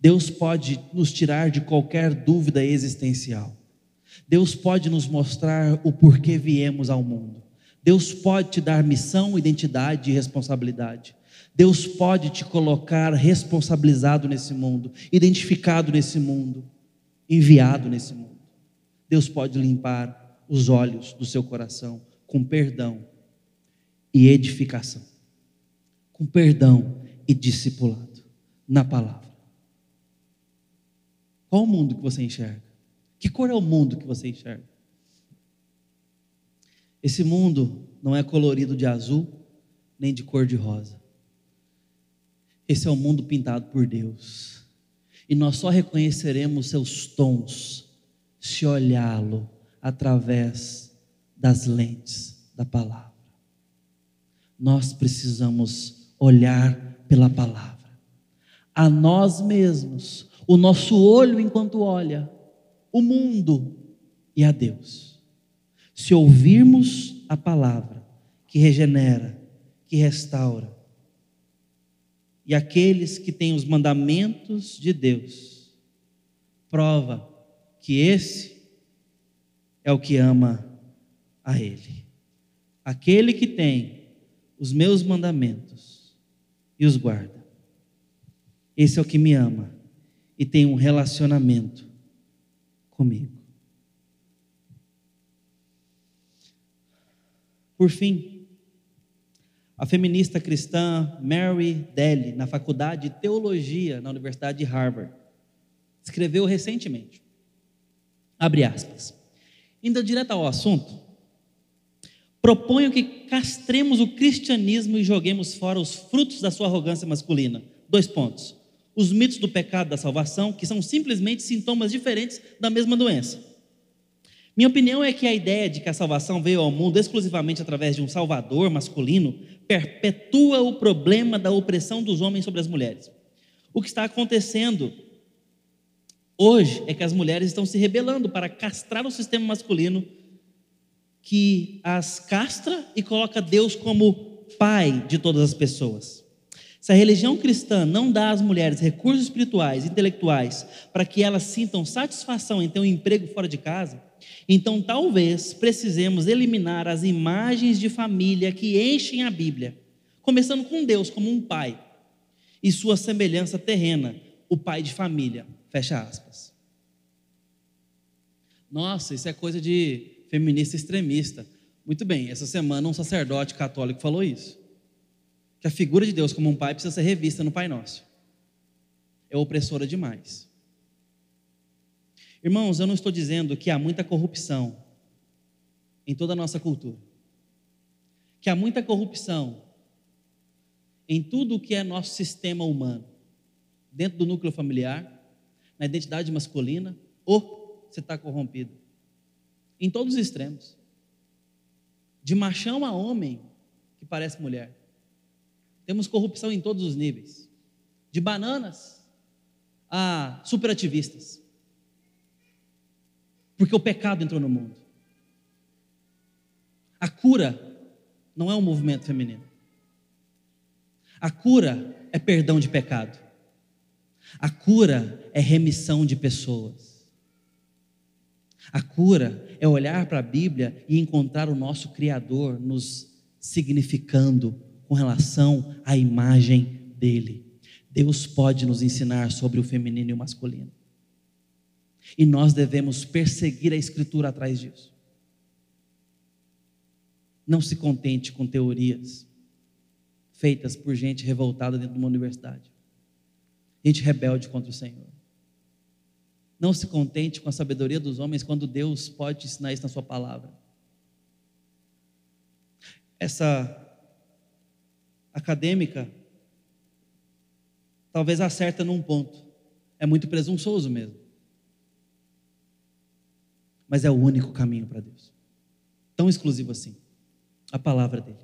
Deus 0.00 0.30
pode 0.30 0.78
nos 0.92 1.12
tirar 1.12 1.50
de 1.50 1.62
qualquer 1.62 2.14
dúvida 2.14 2.64
existencial. 2.64 3.56
Deus 4.28 4.54
pode 4.54 4.88
nos 4.88 5.08
mostrar 5.08 5.76
o 5.82 5.90
porquê 5.90 6.38
viemos 6.38 6.88
ao 6.88 7.02
mundo. 7.02 7.42
Deus 7.82 8.14
pode 8.14 8.52
te 8.52 8.60
dar 8.60 8.84
missão, 8.84 9.36
identidade 9.36 10.12
e 10.12 10.14
responsabilidade. 10.14 11.16
Deus 11.52 11.84
pode 11.84 12.30
te 12.30 12.44
colocar 12.44 13.12
responsabilizado 13.12 14.28
nesse 14.28 14.54
mundo, 14.54 14.92
identificado 15.10 15.90
nesse 15.90 16.20
mundo, 16.20 16.62
enviado 17.28 17.88
nesse 17.88 18.14
mundo. 18.14 18.33
Deus 19.08 19.28
pode 19.28 19.58
limpar 19.58 20.42
os 20.48 20.68
olhos 20.68 21.12
do 21.12 21.24
seu 21.24 21.42
coração 21.42 22.00
com 22.26 22.42
perdão 22.42 23.06
e 24.12 24.28
edificação, 24.28 25.02
com 26.12 26.26
perdão 26.26 27.02
e 27.26 27.34
discipulado 27.34 28.22
na 28.66 28.84
palavra. 28.84 29.28
Qual 31.48 31.64
o 31.64 31.66
mundo 31.66 31.94
que 31.94 32.00
você 32.00 32.22
enxerga? 32.22 32.62
Que 33.18 33.28
cor 33.28 33.50
é 33.50 33.54
o 33.54 33.60
mundo 33.60 33.96
que 33.96 34.06
você 34.06 34.28
enxerga? 34.28 34.64
Esse 37.02 37.22
mundo 37.22 37.88
não 38.02 38.16
é 38.16 38.22
colorido 38.22 38.76
de 38.76 38.86
azul 38.86 39.28
nem 39.98 40.12
de 40.12 40.22
cor 40.22 40.46
de 40.46 40.56
rosa. 40.56 41.00
Esse 42.66 42.88
é 42.88 42.90
o 42.90 42.96
mundo 42.96 43.24
pintado 43.24 43.66
por 43.66 43.86
Deus. 43.86 44.64
E 45.28 45.34
nós 45.34 45.56
só 45.56 45.68
reconheceremos 45.68 46.68
seus 46.68 47.06
tons 47.06 47.83
se 48.44 48.66
olhá-lo 48.66 49.48
através 49.80 50.94
das 51.34 51.64
lentes 51.64 52.52
da 52.54 52.62
palavra. 52.62 53.14
Nós 54.58 54.92
precisamos 54.92 56.12
olhar 56.18 56.78
pela 57.08 57.30
palavra. 57.30 57.88
A 58.74 58.90
nós 58.90 59.40
mesmos, 59.40 60.28
o 60.46 60.58
nosso 60.58 60.94
olho 60.94 61.40
enquanto 61.40 61.80
olha, 61.80 62.30
o 62.92 63.00
mundo 63.00 63.78
e 64.36 64.44
a 64.44 64.52
Deus. 64.52 65.18
Se 65.94 66.12
ouvirmos 66.12 67.24
a 67.30 67.38
palavra 67.38 68.06
que 68.46 68.58
regenera, 68.58 69.40
que 69.86 69.96
restaura, 69.96 70.70
e 72.44 72.54
aqueles 72.54 73.16
que 73.16 73.32
têm 73.32 73.54
os 73.54 73.64
mandamentos 73.64 74.78
de 74.78 74.92
Deus, 74.92 75.72
prova 76.68 77.32
que 77.84 78.00
esse 78.00 78.62
é 79.84 79.92
o 79.92 79.98
que 79.98 80.16
ama 80.16 80.66
a 81.44 81.60
Ele. 81.60 82.06
Aquele 82.82 83.34
que 83.34 83.46
tem 83.46 84.06
os 84.58 84.72
meus 84.72 85.02
mandamentos 85.02 86.16
e 86.78 86.86
os 86.86 86.96
guarda. 86.96 87.44
Esse 88.74 88.98
é 88.98 89.02
o 89.02 89.04
que 89.04 89.18
me 89.18 89.34
ama 89.34 89.70
e 90.38 90.46
tem 90.46 90.64
um 90.64 90.76
relacionamento 90.76 91.86
comigo. 92.90 93.36
Por 97.76 97.90
fim, 97.90 98.46
a 99.76 99.84
feminista 99.84 100.40
cristã 100.40 101.18
Mary 101.20 101.86
Daly, 101.94 102.32
na 102.32 102.46
Faculdade 102.46 103.10
de 103.10 103.20
Teologia 103.20 104.00
na 104.00 104.08
Universidade 104.08 104.56
de 104.56 104.64
Harvard, 104.64 105.12
escreveu 106.02 106.46
recentemente, 106.46 107.23
abre 108.44 108.64
aspas, 108.64 109.14
indo 109.82 110.02
direto 110.02 110.30
ao 110.30 110.46
assunto, 110.46 110.92
proponho 112.42 112.92
que 112.92 113.02
castremos 113.02 114.00
o 114.00 114.08
cristianismo 114.08 114.98
e 114.98 115.04
joguemos 115.04 115.54
fora 115.54 115.80
os 115.80 115.94
frutos 115.94 116.40
da 116.40 116.50
sua 116.50 116.66
arrogância 116.66 117.06
masculina. 117.06 117.62
Dois 117.88 118.06
pontos. 118.06 118.54
Os 118.94 119.10
mitos 119.10 119.38
do 119.38 119.48
pecado 119.48 119.88
da 119.88 119.96
salvação, 119.96 120.52
que 120.52 120.66
são 120.66 120.80
simplesmente 120.80 121.42
sintomas 121.42 121.90
diferentes 121.90 122.40
da 122.60 122.70
mesma 122.70 122.96
doença. 122.96 123.42
Minha 124.56 124.68
opinião 124.68 125.02
é 125.02 125.12
que 125.12 125.26
a 125.26 125.34
ideia 125.34 125.68
de 125.68 125.80
que 125.80 125.88
a 125.88 125.94
salvação 125.94 126.40
veio 126.40 126.60
ao 126.60 126.70
mundo 126.70 126.98
exclusivamente 126.98 127.60
através 127.60 127.96
de 127.96 128.02
um 128.02 128.08
salvador 128.08 128.70
masculino 128.70 129.36
perpetua 129.66 130.60
o 130.60 130.74
problema 130.74 131.38
da 131.38 131.50
opressão 131.50 132.02
dos 132.02 132.20
homens 132.20 132.44
sobre 132.44 132.60
as 132.60 132.68
mulheres. 132.68 133.10
O 133.72 133.82
que 133.82 133.88
está 133.88 134.04
acontecendo 134.04 134.92
hoje 136.38 136.82
é 136.86 136.94
que 136.94 137.04
as 137.04 137.12
mulheres 137.12 137.48
estão 137.48 137.64
se 137.64 137.78
rebelando 137.78 138.28
para 138.28 138.48
castrar 138.48 139.06
o 139.06 139.10
sistema 139.10 139.46
masculino 139.46 140.04
que 141.22 141.80
as 141.82 142.20
castra 142.20 142.86
e 142.94 143.02
coloca 143.02 143.40
Deus 143.40 143.74
como 143.74 144.12
pai 144.58 145.04
de 145.08 145.18
todas 145.18 145.42
as 145.42 145.54
pessoas. 145.54 146.22
Se 146.80 146.92
a 146.92 146.94
religião 146.94 147.34
cristã 147.34 147.86
não 147.86 148.12
dá 148.12 148.30
às 148.30 148.42
mulheres 148.42 148.78
recursos 148.78 149.22
espirituais, 149.22 149.86
intelectuais, 149.86 150.66
para 150.92 151.06
que 151.06 151.22
elas 151.22 151.44
sintam 151.44 151.82
satisfação 151.82 152.62
em 152.62 152.68
ter 152.68 152.78
um 152.78 152.84
emprego 152.84 153.26
fora 153.28 153.48
de 153.48 153.56
casa, 153.56 154.02
então 154.46 154.82
talvez 154.82 155.54
precisemos 155.54 156.26
eliminar 156.26 156.86
as 156.86 157.02
imagens 157.02 157.80
de 157.80 157.88
família 157.88 158.52
que 158.52 158.78
enchem 158.78 159.22
a 159.22 159.30
Bíblia, 159.30 159.74
começando 160.20 160.64
com 160.64 160.84
Deus 160.84 161.08
como 161.08 161.30
um 161.30 161.40
pai 161.40 161.78
e 162.62 162.70
sua 162.70 162.98
semelhança 162.98 163.58
terrena, 163.58 164.14
o 164.46 164.56
pai 164.56 164.82
de 164.82 164.92
família. 164.92 165.46
Fecha 165.74 166.00
aspas. 166.00 166.54
Nossa, 168.70 169.12
isso 169.12 169.28
é 169.28 169.32
coisa 169.32 169.60
de 169.60 170.24
feminista 170.30 170.76
extremista. 170.76 171.44
Muito 171.84 172.04
bem, 172.04 172.30
essa 172.30 172.46
semana 172.46 172.86
um 172.86 172.92
sacerdote 172.92 173.56
católico 173.56 174.00
falou 174.00 174.22
isso. 174.22 174.56
Que 175.58 175.66
a 175.66 175.70
figura 175.72 176.06
de 176.06 176.12
Deus 176.12 176.32
como 176.32 176.48
um 176.48 176.54
pai 176.54 176.74
precisa 176.74 176.94
ser 176.94 177.02
revista 177.02 177.42
no 177.42 177.50
Pai 177.50 177.66
Nosso. 177.66 178.04
É 179.28 179.36
opressora 179.36 179.84
demais. 179.84 180.48
Irmãos, 182.40 182.78
eu 182.78 182.86
não 182.86 182.94
estou 182.94 183.10
dizendo 183.10 183.56
que 183.56 183.68
há 183.68 183.76
muita 183.76 184.04
corrupção 184.04 184.76
em 186.06 186.14
toda 186.14 186.34
a 186.34 186.36
nossa 186.36 186.60
cultura. 186.60 186.98
Que 188.40 188.48
há 188.48 188.54
muita 188.54 188.80
corrupção 188.80 189.60
em 191.08 191.20
tudo 191.20 191.56
o 191.56 191.60
que 191.60 191.74
é 191.74 191.82
nosso 191.82 192.14
sistema 192.14 192.62
humano. 192.62 193.04
Dentro 193.90 194.18
do 194.18 194.26
núcleo 194.26 194.52
familiar, 194.52 195.13
na 195.78 195.86
identidade 195.86 196.30
masculina, 196.30 196.96
ou 197.24 197.86
você 197.90 198.00
está 198.00 198.16
corrompido 198.18 198.84
em 199.80 199.90
todos 199.90 200.14
os 200.14 200.20
extremos. 200.20 200.76
De 202.22 202.34
machão 202.34 202.84
a 202.84 202.92
homem 202.92 203.40
que 203.98 204.06
parece 204.06 204.40
mulher. 204.40 204.74
Temos 205.84 206.06
corrupção 206.06 206.50
em 206.50 206.60
todos 206.60 206.82
os 206.82 206.96
níveis. 206.96 207.48
De 208.10 208.20
bananas 208.20 209.04
a 209.90 210.40
superativistas. 210.44 211.42
Porque 213.56 213.74
o 213.74 213.80
pecado 213.80 214.24
entrou 214.24 214.40
no 214.40 214.48
mundo. 214.48 214.74
A 216.98 217.08
cura 217.08 217.78
não 218.34 218.50
é 218.50 218.54
um 218.56 218.62
movimento 218.62 219.04
feminino. 219.04 219.44
A 221.20 221.30
cura 221.30 222.08
é 222.10 222.18
perdão 222.18 222.58
de 222.58 222.68
pecado. 222.68 223.18
A 224.38 224.50
cura 224.50 225.30
é 225.32 225.40
remissão 225.40 226.04
de 226.04 226.16
pessoas. 226.16 226.94
A 228.72 228.82
cura 228.82 229.46
é 229.60 229.68
olhar 229.68 230.06
para 230.06 230.18
a 230.18 230.22
Bíblia 230.22 230.84
e 230.88 230.98
encontrar 230.98 231.48
o 231.48 231.54
nosso 231.54 231.90
Criador 231.90 232.58
nos 232.58 233.12
significando 233.38 234.58
com 234.88 234.94
relação 234.94 235.76
à 235.84 235.96
imagem 235.96 236.80
dele. 236.96 237.44
Deus 237.90 238.26
pode 238.26 238.66
nos 238.66 238.82
ensinar 238.82 239.30
sobre 239.30 239.60
o 239.60 239.64
feminino 239.64 240.10
e 240.10 240.12
o 240.12 240.16
masculino. 240.16 240.72
E 242.18 242.26
nós 242.26 242.52
devemos 242.52 243.04
perseguir 243.04 243.72
a 243.72 243.76
Escritura 243.76 244.28
atrás 244.30 244.58
disso. 244.58 244.92
Não 247.46 247.60
se 247.60 247.76
contente 247.76 248.32
com 248.32 248.46
teorias 248.46 249.26
feitas 250.32 250.74
por 250.74 250.94
gente 250.94 251.24
revoltada 251.24 251.78
dentro 251.78 251.92
de 251.92 251.98
uma 251.98 252.08
universidade, 252.08 252.70
gente 253.88 254.02
rebelde 254.02 254.48
contra 254.48 254.70
o 254.70 254.72
Senhor. 254.72 255.06
Não 256.58 256.72
se 256.72 256.86
contente 256.86 257.40
com 257.40 257.48
a 257.48 257.52
sabedoria 257.52 258.00
dos 258.00 258.18
homens 258.18 258.42
quando 258.42 258.66
Deus 258.66 259.08
pode 259.08 259.40
te 259.40 259.46
ensinar 259.46 259.72
isso 259.72 259.82
na 259.82 259.88
Sua 259.88 260.02
palavra. 260.02 260.50
Essa 263.18 263.80
acadêmica 265.32 266.10
talvez 268.12 268.40
acerta 268.40 268.84
num 268.84 269.02
ponto. 269.02 269.44
É 269.98 270.06
muito 270.06 270.28
presunçoso 270.28 270.88
mesmo. 270.88 271.16
Mas 273.88 274.04
é 274.04 274.10
o 274.10 274.14
único 274.14 274.52
caminho 274.52 274.86
para 274.86 275.00
Deus. 275.00 275.32
Tão 276.16 276.28
exclusivo 276.28 276.70
assim. 276.70 276.96
A 277.70 277.78
palavra 277.78 278.20
dele. 278.20 278.38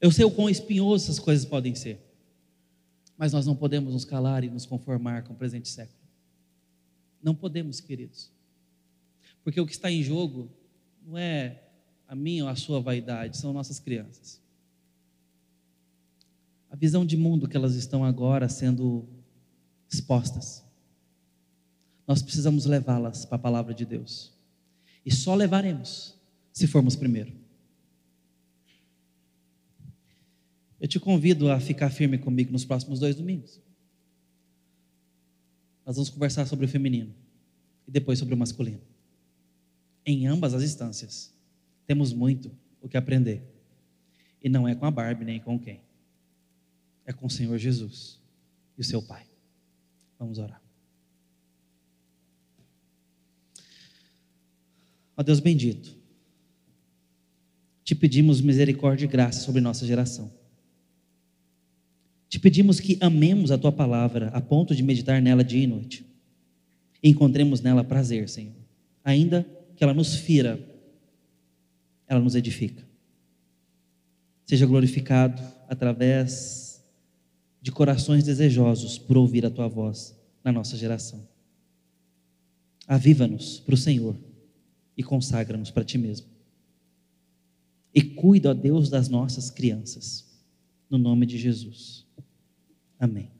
Eu 0.00 0.10
sei 0.10 0.24
o 0.24 0.30
quão 0.30 0.48
espinhoso 0.48 1.04
essas 1.04 1.18
coisas 1.18 1.44
podem 1.44 1.74
ser. 1.74 2.09
Mas 3.20 3.34
nós 3.34 3.44
não 3.44 3.54
podemos 3.54 3.92
nos 3.92 4.06
calar 4.06 4.44
e 4.44 4.48
nos 4.48 4.64
conformar 4.64 5.24
com 5.24 5.34
o 5.34 5.36
presente 5.36 5.68
século. 5.68 6.00
Não 7.22 7.34
podemos, 7.34 7.78
queridos. 7.78 8.30
Porque 9.44 9.60
o 9.60 9.66
que 9.66 9.72
está 9.72 9.90
em 9.90 10.02
jogo 10.02 10.48
não 11.06 11.18
é 11.18 11.62
a 12.08 12.14
minha 12.14 12.44
ou 12.44 12.48
a 12.48 12.56
sua 12.56 12.80
vaidade, 12.80 13.36
são 13.36 13.52
nossas 13.52 13.78
crianças. 13.78 14.40
A 16.70 16.76
visão 16.76 17.04
de 17.04 17.14
mundo 17.14 17.46
que 17.46 17.58
elas 17.58 17.74
estão 17.74 18.06
agora 18.06 18.48
sendo 18.48 19.06
expostas. 19.92 20.64
Nós 22.06 22.22
precisamos 22.22 22.64
levá-las 22.64 23.26
para 23.26 23.36
a 23.36 23.38
palavra 23.38 23.74
de 23.74 23.84
Deus. 23.84 24.32
E 25.04 25.12
só 25.12 25.34
levaremos 25.34 26.14
se 26.54 26.66
formos 26.66 26.96
primeiro. 26.96 27.39
Eu 30.80 30.88
te 30.88 30.98
convido 30.98 31.50
a 31.50 31.60
ficar 31.60 31.90
firme 31.90 32.16
comigo 32.16 32.50
nos 32.50 32.64
próximos 32.64 32.98
dois 32.98 33.14
domingos. 33.14 33.60
Nós 35.84 35.96
vamos 35.96 36.08
conversar 36.08 36.46
sobre 36.46 36.64
o 36.64 36.68
feminino 36.68 37.14
e 37.86 37.90
depois 37.90 38.18
sobre 38.18 38.34
o 38.34 38.36
masculino. 38.36 38.80
Em 40.06 40.26
ambas 40.26 40.54
as 40.54 40.62
instâncias, 40.62 41.34
temos 41.86 42.12
muito 42.12 42.50
o 42.80 42.88
que 42.88 42.96
aprender. 42.96 43.42
E 44.42 44.48
não 44.48 44.66
é 44.66 44.74
com 44.74 44.86
a 44.86 44.90
Barbie 44.90 45.24
nem 45.24 45.38
com 45.38 45.58
quem. 45.58 45.80
É 47.04 47.12
com 47.12 47.26
o 47.26 47.30
Senhor 47.30 47.58
Jesus 47.58 48.18
e 48.78 48.80
o 48.80 48.84
seu 48.84 49.02
Pai. 49.02 49.26
Vamos 50.18 50.38
orar. 50.38 50.62
Ó 55.14 55.22
Deus 55.22 55.40
bendito, 55.40 55.94
te 57.84 57.94
pedimos 57.94 58.40
misericórdia 58.40 59.04
e 59.04 59.08
graça 59.08 59.40
sobre 59.40 59.60
nossa 59.60 59.84
geração. 59.84 60.39
Te 62.30 62.38
pedimos 62.38 62.78
que 62.78 62.96
amemos 63.00 63.50
a 63.50 63.58
tua 63.58 63.72
palavra 63.72 64.28
a 64.28 64.40
ponto 64.40 64.72
de 64.72 64.84
meditar 64.84 65.20
nela 65.20 65.42
dia 65.42 65.64
e 65.64 65.66
noite. 65.66 66.06
E 67.02 67.10
encontremos 67.10 67.60
nela 67.60 67.82
prazer, 67.82 68.28
Senhor. 68.28 68.54
Ainda 69.02 69.44
que 69.74 69.82
ela 69.82 69.92
nos 69.92 70.14
fira, 70.14 70.60
ela 72.06 72.20
nos 72.20 72.36
edifica. 72.36 72.86
Seja 74.46 74.64
glorificado 74.64 75.42
através 75.68 76.84
de 77.60 77.72
corações 77.72 78.22
desejosos 78.22 78.96
por 78.96 79.18
ouvir 79.18 79.44
a 79.44 79.50
tua 79.50 79.66
voz 79.66 80.16
na 80.44 80.52
nossa 80.52 80.76
geração. 80.76 81.28
Aviva-nos 82.86 83.58
para 83.58 83.74
o 83.74 83.78
Senhor 83.78 84.16
e 84.96 85.02
consagra-nos 85.02 85.72
para 85.72 85.84
ti 85.84 85.98
mesmo. 85.98 86.28
E 87.92 88.02
cuida, 88.02 88.50
ó 88.50 88.54
Deus, 88.54 88.88
das 88.88 89.08
nossas 89.08 89.50
crianças. 89.50 90.30
No 90.88 90.96
nome 90.96 91.26
de 91.26 91.36
Jesus. 91.36 92.08
Amém. 93.00 93.39